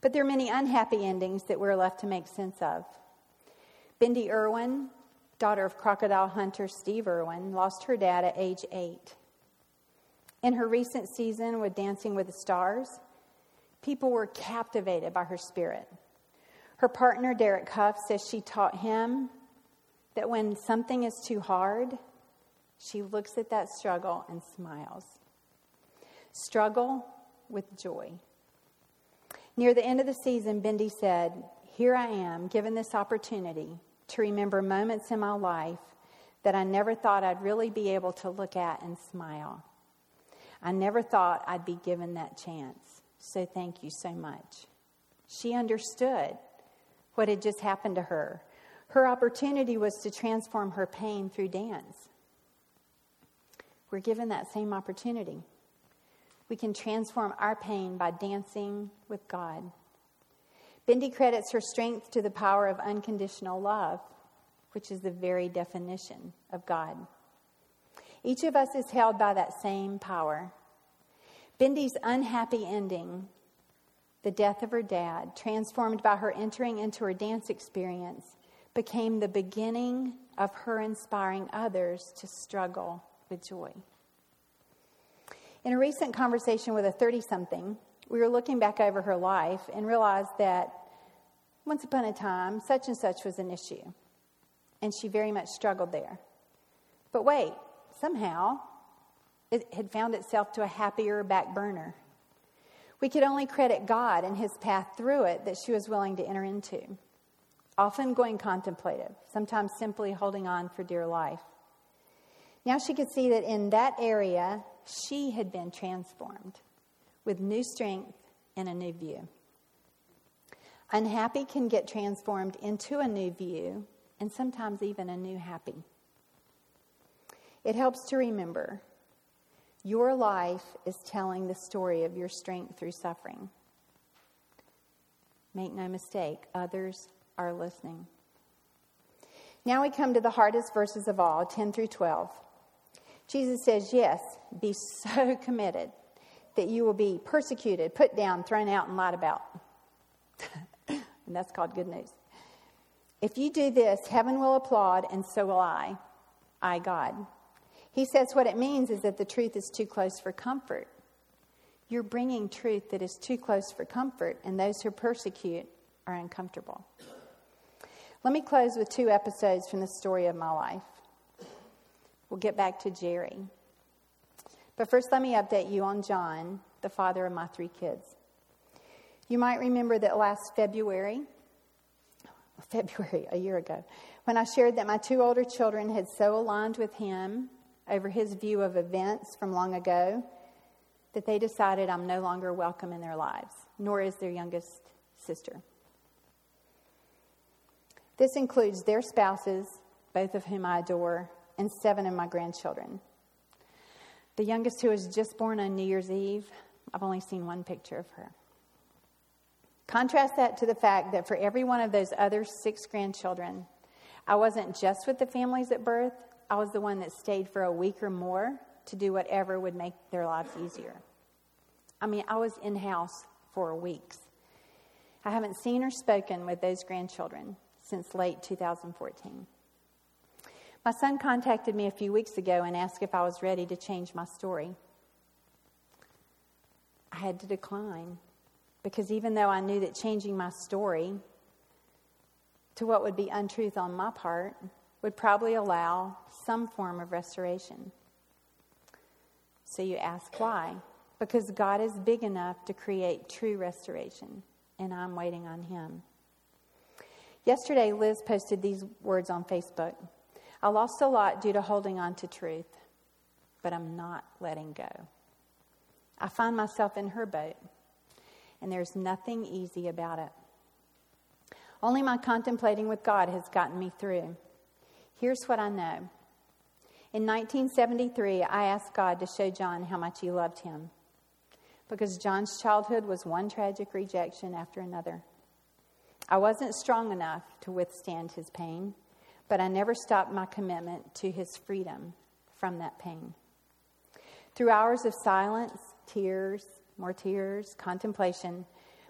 But 0.00 0.12
there 0.12 0.22
are 0.22 0.26
many 0.26 0.48
unhappy 0.50 1.04
endings 1.04 1.44
that 1.44 1.58
we're 1.58 1.74
left 1.74 2.00
to 2.00 2.06
make 2.06 2.28
sense 2.28 2.56
of. 2.60 2.84
Bindi 4.00 4.30
Irwin, 4.30 4.88
daughter 5.38 5.64
of 5.64 5.76
crocodile 5.76 6.28
hunter 6.28 6.68
Steve 6.68 7.08
Irwin, 7.08 7.52
lost 7.52 7.84
her 7.84 7.96
dad 7.96 8.24
at 8.24 8.34
age 8.36 8.64
eight. 8.70 9.14
In 10.42 10.52
her 10.52 10.68
recent 10.68 11.08
season 11.08 11.58
with 11.58 11.74
Dancing 11.74 12.14
with 12.14 12.26
the 12.26 12.32
Stars, 12.32 13.00
people 13.84 14.10
were 14.10 14.26
captivated 14.26 15.12
by 15.12 15.24
her 15.24 15.36
spirit. 15.36 15.86
Her 16.78 16.88
partner, 16.88 17.34
Derek 17.34 17.68
Hough, 17.68 17.98
says 18.08 18.26
she 18.26 18.40
taught 18.40 18.78
him 18.78 19.28
that 20.14 20.28
when 20.30 20.56
something 20.56 21.04
is 21.04 21.20
too 21.24 21.38
hard, 21.40 21.98
she 22.78 23.02
looks 23.02 23.36
at 23.36 23.50
that 23.50 23.68
struggle 23.68 24.24
and 24.28 24.42
smiles. 24.56 25.04
Struggle 26.32 27.04
with 27.48 27.64
joy. 27.78 28.12
Near 29.56 29.74
the 29.74 29.84
end 29.84 30.00
of 30.00 30.06
the 30.06 30.14
season, 30.14 30.62
Bindi 30.62 30.90
said, 30.90 31.32
Here 31.76 31.94
I 31.94 32.06
am, 32.06 32.48
given 32.48 32.74
this 32.74 32.94
opportunity 32.94 33.78
to 34.08 34.22
remember 34.22 34.62
moments 34.62 35.10
in 35.10 35.20
my 35.20 35.32
life 35.32 35.78
that 36.42 36.54
I 36.54 36.64
never 36.64 36.94
thought 36.94 37.22
I'd 37.22 37.42
really 37.42 37.70
be 37.70 37.90
able 37.90 38.12
to 38.14 38.30
look 38.30 38.56
at 38.56 38.82
and 38.82 38.96
smile. 39.10 39.62
I 40.62 40.72
never 40.72 41.02
thought 41.02 41.44
I'd 41.46 41.64
be 41.64 41.78
given 41.84 42.14
that 42.14 42.38
chance. 42.42 42.93
So 43.26 43.46
thank 43.46 43.82
you 43.82 43.88
so 43.88 44.10
much. 44.10 44.66
She 45.26 45.54
understood 45.54 46.36
what 47.14 47.30
had 47.30 47.40
just 47.40 47.60
happened 47.60 47.94
to 47.94 48.02
her. 48.02 48.42
Her 48.88 49.06
opportunity 49.06 49.78
was 49.78 49.96
to 50.02 50.10
transform 50.10 50.72
her 50.72 50.86
pain 50.86 51.30
through 51.30 51.48
dance. 51.48 52.10
We're 53.90 54.00
given 54.00 54.28
that 54.28 54.52
same 54.52 54.74
opportunity. 54.74 55.42
We 56.50 56.56
can 56.56 56.74
transform 56.74 57.32
our 57.38 57.56
pain 57.56 57.96
by 57.96 58.10
dancing 58.10 58.90
with 59.08 59.26
God. 59.26 59.72
Bindi 60.86 61.12
credits 61.12 61.50
her 61.52 61.62
strength 61.62 62.10
to 62.10 62.20
the 62.20 62.30
power 62.30 62.68
of 62.68 62.78
unconditional 62.78 63.58
love, 63.58 64.00
which 64.72 64.90
is 64.90 65.00
the 65.00 65.10
very 65.10 65.48
definition 65.48 66.34
of 66.52 66.66
God. 66.66 66.94
Each 68.22 68.44
of 68.44 68.54
us 68.54 68.74
is 68.74 68.90
held 68.90 69.18
by 69.18 69.32
that 69.32 69.62
same 69.62 69.98
power. 69.98 70.52
Bindi's 71.58 71.96
unhappy 72.02 72.66
ending, 72.66 73.28
the 74.22 74.30
death 74.30 74.62
of 74.62 74.70
her 74.70 74.82
dad, 74.82 75.36
transformed 75.36 76.02
by 76.02 76.16
her 76.16 76.32
entering 76.32 76.78
into 76.78 77.04
her 77.04 77.14
dance 77.14 77.50
experience, 77.50 78.24
became 78.74 79.20
the 79.20 79.28
beginning 79.28 80.14
of 80.36 80.52
her 80.52 80.80
inspiring 80.80 81.48
others 81.52 82.12
to 82.18 82.26
struggle 82.26 83.04
with 83.30 83.46
joy. 83.46 83.70
In 85.64 85.72
a 85.72 85.78
recent 85.78 86.14
conversation 86.14 86.74
with 86.74 86.84
a 86.84 86.92
30 86.92 87.20
something, 87.20 87.76
we 88.08 88.18
were 88.18 88.28
looking 88.28 88.58
back 88.58 88.80
over 88.80 89.00
her 89.02 89.16
life 89.16 89.62
and 89.72 89.86
realized 89.86 90.36
that 90.38 90.72
once 91.64 91.84
upon 91.84 92.04
a 92.04 92.12
time, 92.12 92.60
such 92.60 92.88
and 92.88 92.96
such 92.96 93.24
was 93.24 93.38
an 93.38 93.50
issue. 93.50 93.92
And 94.82 94.92
she 94.92 95.08
very 95.08 95.32
much 95.32 95.48
struggled 95.48 95.92
there. 95.92 96.18
But 97.12 97.24
wait, 97.24 97.52
somehow 97.98 98.60
it 99.54 99.72
had 99.72 99.92
found 99.92 100.14
itself 100.14 100.50
to 100.52 100.62
a 100.62 100.66
happier 100.66 101.22
back 101.22 101.54
burner. 101.54 101.94
We 103.00 103.08
could 103.08 103.22
only 103.22 103.46
credit 103.46 103.86
God 103.86 104.24
and 104.24 104.36
his 104.36 104.56
path 104.60 104.88
through 104.96 105.24
it 105.24 105.44
that 105.44 105.56
she 105.64 105.70
was 105.70 105.88
willing 105.88 106.16
to 106.16 106.26
enter 106.26 106.42
into, 106.42 106.98
often 107.78 108.14
going 108.14 108.38
contemplative, 108.38 109.14
sometimes 109.32 109.70
simply 109.78 110.12
holding 110.12 110.48
on 110.48 110.70
for 110.70 110.82
dear 110.82 111.06
life. 111.06 111.42
Now 112.64 112.78
she 112.78 112.94
could 112.94 113.10
see 113.10 113.30
that 113.30 113.44
in 113.44 113.70
that 113.70 113.94
area, 114.00 114.64
she 114.86 115.30
had 115.30 115.52
been 115.52 115.70
transformed 115.70 116.58
with 117.24 117.38
new 117.40 117.62
strength 117.62 118.12
and 118.56 118.68
a 118.68 118.74
new 118.74 118.92
view. 118.92 119.28
Unhappy 120.90 121.44
can 121.44 121.68
get 121.68 121.86
transformed 121.86 122.56
into 122.60 122.98
a 122.98 123.06
new 123.06 123.30
view 123.30 123.86
and 124.18 124.32
sometimes 124.32 124.82
even 124.82 125.08
a 125.08 125.16
new 125.16 125.38
happy. 125.38 125.84
It 127.64 127.76
helps 127.76 128.08
to 128.08 128.16
remember 128.16 128.80
your 129.84 130.14
life 130.14 130.64
is 130.86 130.96
telling 131.04 131.46
the 131.46 131.54
story 131.54 132.04
of 132.04 132.16
your 132.16 132.28
strength 132.28 132.78
through 132.78 132.92
suffering. 132.92 133.50
Make 135.54 135.72
no 135.72 135.86
mistake, 135.88 136.38
others 136.54 137.08
are 137.38 137.52
listening. 137.52 138.06
Now 139.64 139.82
we 139.82 139.90
come 139.90 140.14
to 140.14 140.20
the 140.20 140.30
hardest 140.30 140.74
verses 140.74 141.06
of 141.06 141.20
all 141.20 141.46
10 141.46 141.72
through 141.72 141.86
12. 141.88 142.30
Jesus 143.28 143.62
says, 143.62 143.92
Yes, 143.92 144.20
be 144.60 144.72
so 144.72 145.36
committed 145.42 145.90
that 146.56 146.68
you 146.68 146.84
will 146.84 146.94
be 146.94 147.20
persecuted, 147.24 147.94
put 147.94 148.16
down, 148.16 148.44
thrown 148.44 148.68
out, 148.68 148.88
and 148.88 148.96
lied 148.96 149.14
about. 149.14 149.42
and 150.88 151.02
that's 151.28 151.52
called 151.52 151.74
good 151.74 151.88
news. 151.88 152.10
If 153.20 153.38
you 153.38 153.50
do 153.50 153.70
this, 153.70 154.06
heaven 154.06 154.38
will 154.38 154.56
applaud, 154.56 155.06
and 155.10 155.24
so 155.24 155.46
will 155.46 155.58
I. 155.58 155.96
I, 156.60 156.78
God. 156.78 157.14
He 157.94 158.04
says 158.04 158.34
what 158.34 158.48
it 158.48 158.58
means 158.58 158.90
is 158.90 159.02
that 159.02 159.18
the 159.18 159.24
truth 159.24 159.54
is 159.54 159.70
too 159.70 159.86
close 159.86 160.18
for 160.18 160.32
comfort. 160.32 160.88
You're 161.88 162.02
bringing 162.02 162.48
truth 162.48 162.90
that 162.90 163.02
is 163.02 163.16
too 163.16 163.38
close 163.38 163.70
for 163.70 163.84
comfort, 163.84 164.38
and 164.44 164.58
those 164.58 164.82
who 164.82 164.90
persecute 164.90 165.68
are 166.06 166.14
uncomfortable. 166.14 166.84
Let 168.24 168.32
me 168.32 168.40
close 168.40 168.76
with 168.76 168.88
two 168.88 169.10
episodes 169.10 169.68
from 169.68 169.80
the 169.80 169.86
story 169.86 170.26
of 170.26 170.34
my 170.34 170.50
life. 170.50 170.82
We'll 172.28 172.40
get 172.40 172.56
back 172.56 172.80
to 172.80 172.90
Jerry. 172.90 173.38
But 174.76 174.90
first, 174.90 175.12
let 175.12 175.22
me 175.22 175.34
update 175.34 175.70
you 175.70 175.84
on 175.84 176.02
John, 176.02 176.58
the 176.80 176.88
father 176.88 177.26
of 177.26 177.32
my 177.32 177.46
three 177.46 177.70
kids. 177.78 178.16
You 179.28 179.38
might 179.38 179.60
remember 179.60 180.00
that 180.00 180.18
last 180.18 180.56
February, 180.56 181.20
February, 182.70 183.28
a 183.30 183.36
year 183.36 183.58
ago, 183.58 183.84
when 184.24 184.36
I 184.36 184.42
shared 184.42 184.76
that 184.76 184.86
my 184.88 184.96
two 184.96 185.22
older 185.22 185.44
children 185.44 185.94
had 185.94 186.08
so 186.08 186.34
aligned 186.34 186.76
with 186.76 186.92
him 186.94 187.50
over 187.88 188.08
his 188.08 188.34
view 188.34 188.62
of 188.62 188.76
events 188.76 189.36
from 189.36 189.52
long 189.52 189.74
ago 189.74 190.24
that 191.12 191.26
they 191.26 191.38
decided 191.38 191.88
I'm 191.88 192.06
no 192.06 192.20
longer 192.20 192.52
welcome 192.52 192.92
in 192.92 193.00
their 193.00 193.16
lives, 193.16 193.54
nor 193.78 194.00
is 194.00 194.16
their 194.16 194.30
youngest 194.30 194.90
sister. 195.16 195.62
This 198.16 198.36
includes 198.36 198.82
their 198.82 199.02
spouses, 199.02 199.66
both 200.12 200.34
of 200.34 200.44
whom 200.44 200.64
I 200.64 200.78
adore, 200.78 201.30
and 201.58 201.70
seven 201.70 202.06
of 202.06 202.14
my 202.14 202.26
grandchildren. 202.26 203.00
The 204.36 204.44
youngest, 204.44 204.80
who 204.82 204.90
was 204.90 205.06
just 205.06 205.38
born 205.38 205.60
on 205.60 205.76
New 205.76 205.86
Year's 205.86 206.10
Eve, 206.10 206.46
I've 206.92 207.02
only 207.02 207.20
seen 207.20 207.46
one 207.46 207.64
picture 207.64 207.98
of 207.98 208.08
her. 208.16 208.30
Contrast 209.86 210.36
that 210.36 210.56
to 210.56 210.66
the 210.66 210.74
fact 210.74 211.12
that 211.12 211.26
for 211.28 211.36
every 211.36 211.62
one 211.62 211.80
of 211.80 211.92
those 211.92 212.12
other 212.16 212.44
six 212.44 212.86
grandchildren, 212.86 213.66
I 214.26 214.36
wasn't 214.36 214.78
just 214.78 215.06
with 215.06 215.18
the 215.18 215.26
families 215.26 215.70
at 215.70 215.84
birth, 215.84 216.14
I 216.50 216.56
was 216.56 216.72
the 216.72 216.80
one 216.80 217.00
that 217.00 217.12
stayed 217.12 217.48
for 217.48 217.62
a 217.62 217.72
week 217.72 218.02
or 218.02 218.10
more 218.10 218.58
to 218.86 218.96
do 218.96 219.12
whatever 219.12 219.58
would 219.58 219.74
make 219.74 219.94
their 220.10 220.26
lives 220.26 220.50
easier. 220.62 220.94
I 222.00 222.06
mean, 222.06 222.24
I 222.28 222.36
was 222.36 222.58
in 222.62 222.76
house 222.76 223.24
for 223.54 223.74
weeks. 223.74 224.18
I 225.24 225.30
haven't 225.30 225.56
seen 225.56 225.82
or 225.82 225.90
spoken 225.90 226.44
with 226.44 226.60
those 226.60 226.84
grandchildren 226.84 227.56
since 227.80 228.14
late 228.14 228.42
2014. 228.42 229.46
My 230.84 230.90
son 230.90 231.16
contacted 231.16 231.74
me 231.74 231.86
a 231.86 231.90
few 231.90 232.12
weeks 232.12 232.36
ago 232.36 232.62
and 232.64 232.76
asked 232.76 233.02
if 233.02 233.14
I 233.14 233.22
was 233.22 233.42
ready 233.42 233.64
to 233.66 233.76
change 233.76 234.14
my 234.14 234.26
story. 234.26 234.76
I 237.10 237.16
had 237.16 237.40
to 237.40 237.46
decline 237.46 238.18
because 238.82 239.10
even 239.10 239.32
though 239.32 239.48
I 239.48 239.60
knew 239.60 239.80
that 239.80 239.94
changing 239.94 240.36
my 240.36 240.50
story 240.50 241.14
to 242.74 242.86
what 242.86 243.02
would 243.02 243.16
be 243.16 243.30
untruth 243.30 243.78
on 243.78 243.94
my 243.94 244.10
part 244.10 244.54
would 245.04 245.18
probably 245.18 245.52
allow 245.52 246.16
some 246.30 246.66
form 246.66 246.98
of 246.98 247.12
restoration. 247.12 247.92
So 249.66 249.82
you 249.82 249.98
ask 249.98 250.40
why? 250.40 250.76
Because 251.18 251.50
God 251.50 251.82
is 251.82 251.92
big 251.92 252.22
enough 252.22 252.64
to 252.64 252.72
create 252.72 253.28
true 253.28 253.58
restoration, 253.58 254.42
and 254.78 254.94
I'm 254.94 255.14
waiting 255.14 255.46
on 255.46 255.60
Him. 255.64 256.02
Yesterday, 257.44 257.92
Liz 257.92 258.22
posted 258.24 258.62
these 258.62 258.86
words 259.02 259.28
on 259.28 259.44
Facebook. 259.44 259.94
I 260.62 260.68
lost 260.68 261.02
a 261.02 261.06
lot 261.06 261.42
due 261.42 261.52
to 261.52 261.60
holding 261.60 261.98
on 261.98 262.14
to 262.14 262.26
truth, 262.26 262.78
but 263.62 263.74
I'm 263.74 263.98
not 263.98 264.24
letting 264.40 264.72
go. 264.72 264.88
I 266.18 266.28
find 266.28 266.56
myself 266.56 266.96
in 266.96 267.08
her 267.08 267.26
boat, 267.26 267.56
and 268.62 268.72
there's 268.72 268.96
nothing 268.96 269.44
easy 269.44 269.86
about 269.86 270.18
it. 270.18 270.32
Only 271.82 272.00
my 272.00 272.16
contemplating 272.16 272.88
with 272.88 273.02
God 273.02 273.28
has 273.28 273.50
gotten 273.50 273.78
me 273.78 273.92
through. 273.98 274.34
Here's 275.20 275.44
what 275.44 275.58
I 275.58 275.68
know. 275.68 276.08
In 277.12 277.26
1973, 277.26 278.42
I 278.42 278.64
asked 278.64 278.94
God 278.94 279.20
to 279.20 279.26
show 279.26 279.50
John 279.50 279.84
how 279.84 279.96
much 279.96 280.20
he 280.20 280.30
loved 280.30 280.60
him 280.60 280.90
because 281.88 282.18
John's 282.18 282.60
childhood 282.60 283.04
was 283.04 283.24
one 283.24 283.48
tragic 283.48 283.94
rejection 283.94 284.54
after 284.54 284.80
another. 284.80 285.22
I 286.28 286.38
wasn't 286.38 286.74
strong 286.74 287.12
enough 287.12 287.42
to 287.60 287.70
withstand 287.70 288.32
his 288.32 288.50
pain 288.50 288.94
but 289.48 289.60
I 289.60 289.68
never 289.68 289.94
stopped 289.94 290.32
my 290.32 290.46
commitment 290.46 291.14
to 291.16 291.30
his 291.30 291.56
freedom 291.56 292.14
from 292.58 292.78
that 292.78 292.98
pain. 292.98 293.34
Through 294.54 294.70
hours 294.70 295.04
of 295.04 295.14
silence, 295.14 295.78
tears, 296.06 296.64
more 296.96 297.12
tears, 297.12 297.74
contemplation, 297.76 298.64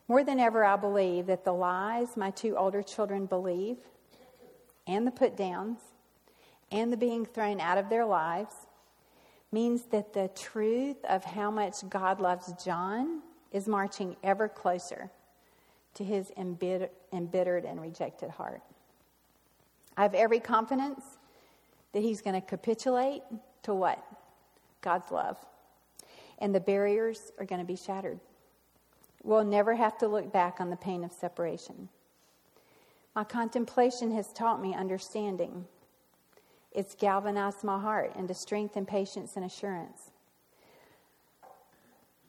more 0.08 0.24
than 0.24 0.40
ever, 0.40 0.64
I 0.64 0.76
believe 0.76 1.26
that 1.26 1.44
the 1.44 1.52
lies 1.52 2.16
my 2.16 2.30
two 2.30 2.56
older 2.56 2.82
children 2.82 3.26
believe, 3.26 3.78
and 4.86 5.06
the 5.06 5.10
put 5.10 5.36
downs, 5.36 5.78
and 6.74 6.92
the 6.92 6.96
being 6.96 7.24
thrown 7.24 7.60
out 7.60 7.78
of 7.78 7.88
their 7.88 8.04
lives, 8.04 8.54
means 9.52 9.84
that 9.84 10.12
the 10.12 10.28
truth 10.34 10.96
of 11.08 11.24
how 11.24 11.50
much 11.50 11.88
God 11.88 12.20
loves 12.20 12.52
John 12.62 13.22
is 13.52 13.68
marching 13.68 14.16
ever 14.24 14.48
closer 14.48 15.08
to 15.94 16.04
his 16.04 16.32
embittered 16.36 17.64
and 17.64 17.80
rejected 17.80 18.28
heart. 18.30 18.62
I 19.96 20.02
have 20.02 20.14
every 20.14 20.40
confidence 20.40 21.04
that 21.92 22.02
he's 22.02 22.20
going 22.20 22.34
to 22.34 22.44
capitulate 22.44 23.22
to 23.62 23.72
what? 23.72 24.04
God's 24.80 25.12
love. 25.12 25.38
And 26.40 26.52
the 26.52 26.58
barriers 26.58 27.30
are 27.38 27.46
going 27.46 27.60
to 27.60 27.66
be 27.66 27.76
shattered. 27.76 28.18
We'll 29.22 29.44
never 29.44 29.76
have 29.76 29.96
to 29.98 30.08
look 30.08 30.32
back 30.32 30.60
on 30.60 30.68
the 30.70 30.76
pain 30.76 31.04
of 31.04 31.12
separation. 31.12 31.88
My 33.14 33.22
contemplation 33.22 34.10
has 34.16 34.32
taught 34.32 34.60
me 34.60 34.74
understanding. 34.74 35.66
It's 36.74 36.94
galvanized 36.94 37.62
my 37.62 37.80
heart 37.80 38.16
into 38.16 38.34
strength 38.34 38.76
and 38.76 38.86
patience 38.86 39.36
and 39.36 39.44
assurance. 39.44 40.10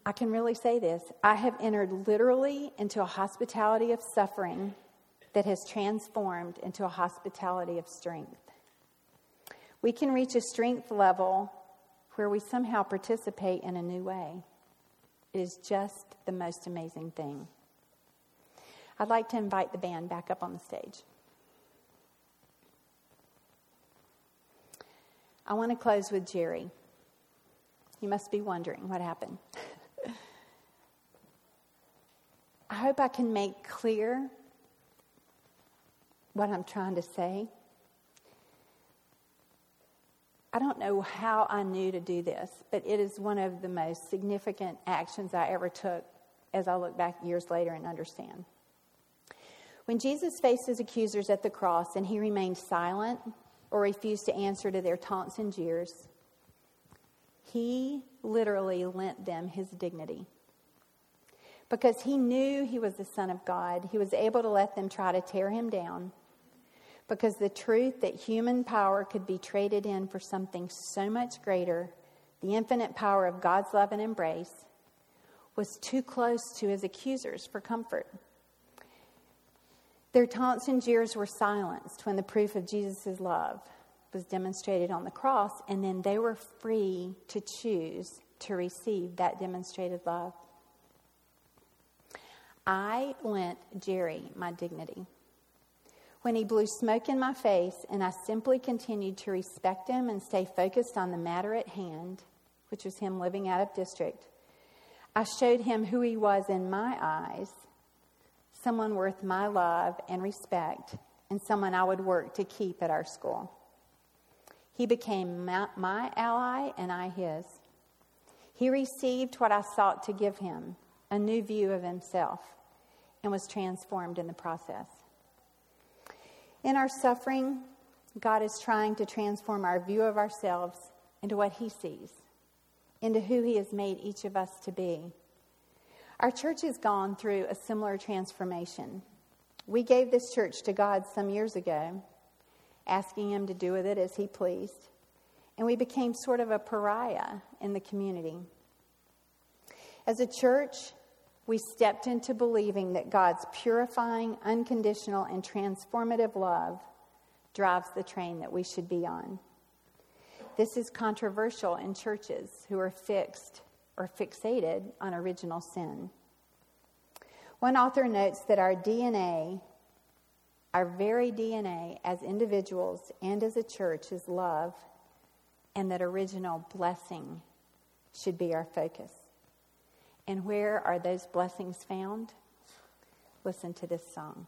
I 0.06 0.12
can 0.12 0.32
really 0.32 0.54
say 0.54 0.78
this 0.78 1.02
I 1.24 1.36
have 1.36 1.56
entered 1.60 2.08
literally 2.08 2.72
into 2.78 3.02
a 3.02 3.06
hospitality 3.06 3.92
of 3.92 4.02
suffering 4.04 4.76
that 5.34 5.46
has 5.46 5.66
transformed 5.68 6.60
into 6.60 6.86
a 6.86 6.90
hospitality 6.90 7.80
of 7.80 7.88
strength. 7.88 8.38
We 9.82 9.92
can 9.92 10.14
reach 10.14 10.36
a 10.36 10.42
strength 10.42 10.92
level 10.92 11.52
where 12.16 12.30
we 12.30 12.40
somehow 12.40 12.84
participate 12.84 13.64
in 13.64 13.76
a 13.76 13.82
new 13.82 14.04
way. 14.04 14.44
It 15.34 15.40
is 15.40 15.58
just 15.58 16.16
the 16.26 16.32
most 16.32 16.68
amazing 16.68 17.12
thing. 17.12 17.48
I'd 18.98 19.10
like 19.10 19.28
to 19.30 19.38
invite 19.38 19.74
the 19.74 19.78
band 19.78 20.08
back 20.08 20.32
up 20.32 20.42
on 20.42 20.54
the 20.54 20.60
stage. 20.60 21.04
I 25.48 25.54
want 25.54 25.72
to 25.72 25.76
close 25.76 26.12
with 26.12 26.26
Jerry. 26.30 26.70
You 28.02 28.10
must 28.10 28.32
be 28.32 28.42
wondering 28.42 28.88
what 28.90 29.02
happened. 29.02 29.38
I 32.70 32.76
hope 32.76 33.00
I 33.00 33.08
can 33.08 33.32
make 33.32 33.64
clear 33.64 34.30
what 36.34 36.50
I'm 36.50 36.64
trying 36.64 36.96
to 36.96 37.02
say. 37.02 37.48
I 40.52 40.60
don't 40.60 40.80
know 40.80 41.02
how 41.02 41.48
I 41.50 41.64
knew 41.64 41.92
to 41.92 42.00
do 42.00 42.22
this, 42.22 42.50
but 42.72 42.82
it 42.86 43.00
is 43.00 43.20
one 43.20 43.38
of 43.38 43.62
the 43.62 43.70
most 43.70 44.10
significant 44.10 44.78
actions 44.88 45.34
I 45.34 45.48
ever 45.50 45.70
took 45.70 46.06
as 46.54 46.68
I 46.68 46.76
look 46.76 46.98
back 46.98 47.18
years 47.24 47.52
later 47.52 47.74
and 47.74 47.86
understand. 47.86 48.46
When 49.84 50.00
Jesus 50.00 50.40
faced 50.40 50.66
his 50.66 50.80
accusers 50.80 51.30
at 51.30 51.44
the 51.44 51.50
cross 51.50 51.96
and 51.96 52.06
he 52.08 52.20
remained 52.20 52.58
silent 52.58 53.20
or 53.76 53.82
refused 53.82 54.26
to 54.26 54.34
answer 54.34 54.72
to 54.72 54.82
their 54.82 54.96
taunts 54.96 55.38
and 55.38 55.52
jeers, 55.52 56.08
he 57.44 58.02
literally 58.24 58.86
lent 58.86 59.26
them 59.26 59.50
his 59.50 59.68
dignity. 59.72 60.26
Because 61.68 62.02
he 62.02 62.18
knew 62.18 62.66
he 62.66 62.80
was 62.80 62.96
the 62.96 63.04
Son 63.04 63.30
of 63.30 63.44
God, 63.44 63.90
he 63.92 63.98
was 63.98 64.14
able 64.14 64.42
to 64.42 64.48
let 64.48 64.78
them 64.78 64.88
try 64.88 65.12
to 65.12 65.20
tear 65.20 65.50
him 65.50 65.70
down. 65.70 66.14
Because 67.10 67.36
the 67.36 67.50
truth 67.50 68.00
that 68.00 68.16
human 68.16 68.64
power 68.64 69.04
could 69.04 69.28
be 69.28 69.38
traded 69.38 69.86
in 69.86 70.08
for 70.08 70.22
something 70.22 70.70
so 70.70 71.10
much 71.10 71.42
greater, 71.42 71.90
the 72.42 72.56
infinite 72.56 72.96
power 72.96 73.26
of 73.26 73.42
God's 73.42 73.74
love 73.74 73.92
and 73.92 74.02
embrace, 74.02 74.64
was 75.58 75.78
too 75.82 76.02
close 76.02 76.54
to 76.60 76.70
his 76.70 76.86
accusers 76.86 77.46
for 77.46 77.60
comfort. 77.60 78.08
Their 80.16 80.26
taunts 80.26 80.70
and 80.70 80.82
jeers 80.82 81.14
were 81.18 81.26
silenced 81.26 82.06
when 82.06 82.16
the 82.16 82.24
proof 82.24 82.56
of 82.56 82.66
Jesus' 82.66 83.20
love 83.20 83.60
was 84.14 84.24
demonstrated 84.24 84.90
on 84.90 85.04
the 85.04 85.12
cross, 85.12 85.62
and 85.68 85.84
then 85.84 86.04
they 86.04 86.18
were 86.18 86.36
free 86.36 87.16
to 87.28 87.42
choose 87.42 88.22
to 88.40 88.56
receive 88.56 89.18
that 89.18 89.42
demonstrated 89.42 90.00
love. 90.06 90.32
I 92.66 93.16
lent 93.24 93.58
Jerry 93.78 94.32
my 94.38 94.54
dignity. 94.54 95.06
When 96.22 96.36
he 96.36 96.46
blew 96.46 96.66
smoke 96.66 97.10
in 97.10 97.20
my 97.20 97.34
face 97.34 97.86
and 97.90 98.02
I 98.02 98.12
simply 98.12 98.58
continued 98.58 99.18
to 99.18 99.32
respect 99.32 99.90
him 99.90 100.08
and 100.08 100.24
stay 100.24 100.48
focused 100.56 100.96
on 100.96 101.12
the 101.12 101.18
matter 101.18 101.54
at 101.54 101.68
hand, 101.68 102.24
which 102.70 102.86
was 102.86 103.00
him 103.00 103.20
living 103.20 103.50
out 103.50 103.60
of 103.60 103.74
district, 103.74 104.28
I 105.14 105.26
showed 105.26 105.60
him 105.60 105.84
who 105.84 106.00
he 106.00 106.16
was 106.16 106.46
in 106.48 106.70
my 106.70 106.98
eyes 107.02 107.52
someone 108.66 108.96
worth 108.96 109.22
my 109.22 109.46
love 109.46 109.96
and 110.10 110.24
respect, 110.24 110.96
and 111.30 111.40
someone 111.40 111.76
I 111.76 111.84
would 111.84 112.00
work 112.00 112.34
to 112.34 112.44
keep 112.44 112.82
at 112.82 112.90
our 112.90 113.06
school. 113.06 113.52
He 114.74 114.88
became 114.88 115.46
my, 115.46 115.68
my, 115.78 116.12
ally 116.16 116.72
and 116.76 116.92
I 116.92 117.10
his. 117.10 117.46
He 118.56 118.72
received 118.72 119.36
what 119.36 119.52
I 119.52 119.62
sought 119.62 120.02
to 120.06 120.14
give 120.14 120.40
him 120.40 120.78
a 121.12 121.20
new 121.20 121.44
view 121.44 121.74
of 121.74 121.84
himself 121.84 122.40
and 123.22 123.32
was 123.32 123.46
transformed 123.46 124.18
in 124.18 124.26
the 124.26 124.34
process. 124.34 124.88
In 126.64 126.76
our 126.76 126.90
suffering, 126.90 127.60
God 128.20 128.42
is 128.42 128.60
trying 128.60 128.96
to 128.96 129.06
transform 129.06 129.64
our 129.64 129.80
view 129.80 130.02
of 130.02 130.18
ourselves 130.18 130.80
into 131.22 131.38
what 131.38 131.54
He 131.54 131.70
sees, 131.70 132.14
into 133.04 133.20
who 133.20 133.44
He 133.44 133.58
has 133.58 133.72
made 133.72 134.00
each 134.02 134.26
of 134.26 134.36
us 134.36 134.60
to 134.62 134.72
be. 134.72 135.12
Our 136.20 136.32
church 136.32 136.62
has 136.62 136.78
gone 136.78 137.16
through 137.16 137.46
a 137.50 137.56
similar 137.56 137.98
transformation. 137.98 139.02
We 139.68 139.84
gave 139.84 140.12
this 140.12 140.34
church 140.34 140.64
to 140.64 140.74
God 140.74 141.04
some 141.14 141.30
years 141.30 141.56
ago, 141.56 142.02
asking 142.88 143.32
Him 143.32 143.48
to 143.48 143.54
do 143.54 143.74
with 143.74 143.86
it 143.86 143.98
as 143.98 144.16
He 144.16 144.28
pleased, 144.28 144.90
and 145.58 145.66
we 145.66 145.76
became 145.76 146.14
sort 146.14 146.40
of 146.40 146.52
a 146.52 146.60
pariah 146.60 147.42
in 147.60 147.74
the 147.74 147.80
community. 147.80 148.38
As 150.08 150.20
a 150.20 150.28
church, 150.28 150.76
we 151.48 151.58
stepped 151.58 152.08
into 152.08 152.34
believing 152.34 152.94
that 152.94 153.10
God's 153.10 153.46
purifying, 153.54 154.38
unconditional, 154.44 155.26
and 155.26 155.44
transformative 155.44 156.36
love 156.36 156.80
drives 157.54 157.88
the 157.96 158.04
train 158.04 158.40
that 158.40 158.52
we 158.52 158.64
should 158.64 158.88
be 158.88 159.06
on. 159.06 159.40
This 160.58 160.78
is 160.78 160.90
controversial 160.90 161.76
in 161.76 161.94
churches 161.94 162.66
who 162.70 162.80
are 162.80 162.90
fixed 162.90 163.62
or 163.98 164.10
fixated 164.20 164.84
on 165.00 165.14
original 165.14 165.62
sin. 165.62 166.10
One 167.60 167.78
author 167.78 168.08
notes 168.08 168.42
that 168.42 168.60
our 168.60 168.76
DNA, 168.76 169.62
our 170.74 170.86
very 170.86 171.32
DNA 171.32 172.00
as 172.04 172.22
individuals 172.22 173.12
and 173.22 173.44
as 173.44 173.58
a 173.58 173.64
church, 173.64 174.12
is 174.12 174.28
love, 174.28 174.74
and 175.76 175.90
that 175.92 176.02
original 176.02 176.68
blessing 176.76 177.42
should 178.14 178.38
be 178.38 178.54
our 178.54 178.66
focus. 178.66 179.12
And 180.28 180.46
where 180.46 180.80
are 180.86 181.00
those 181.00 181.26
blessings 181.28 181.84
found? 181.84 182.34
Listen 183.44 183.74
to 183.76 183.88
this 183.88 184.04
song. 184.14 184.48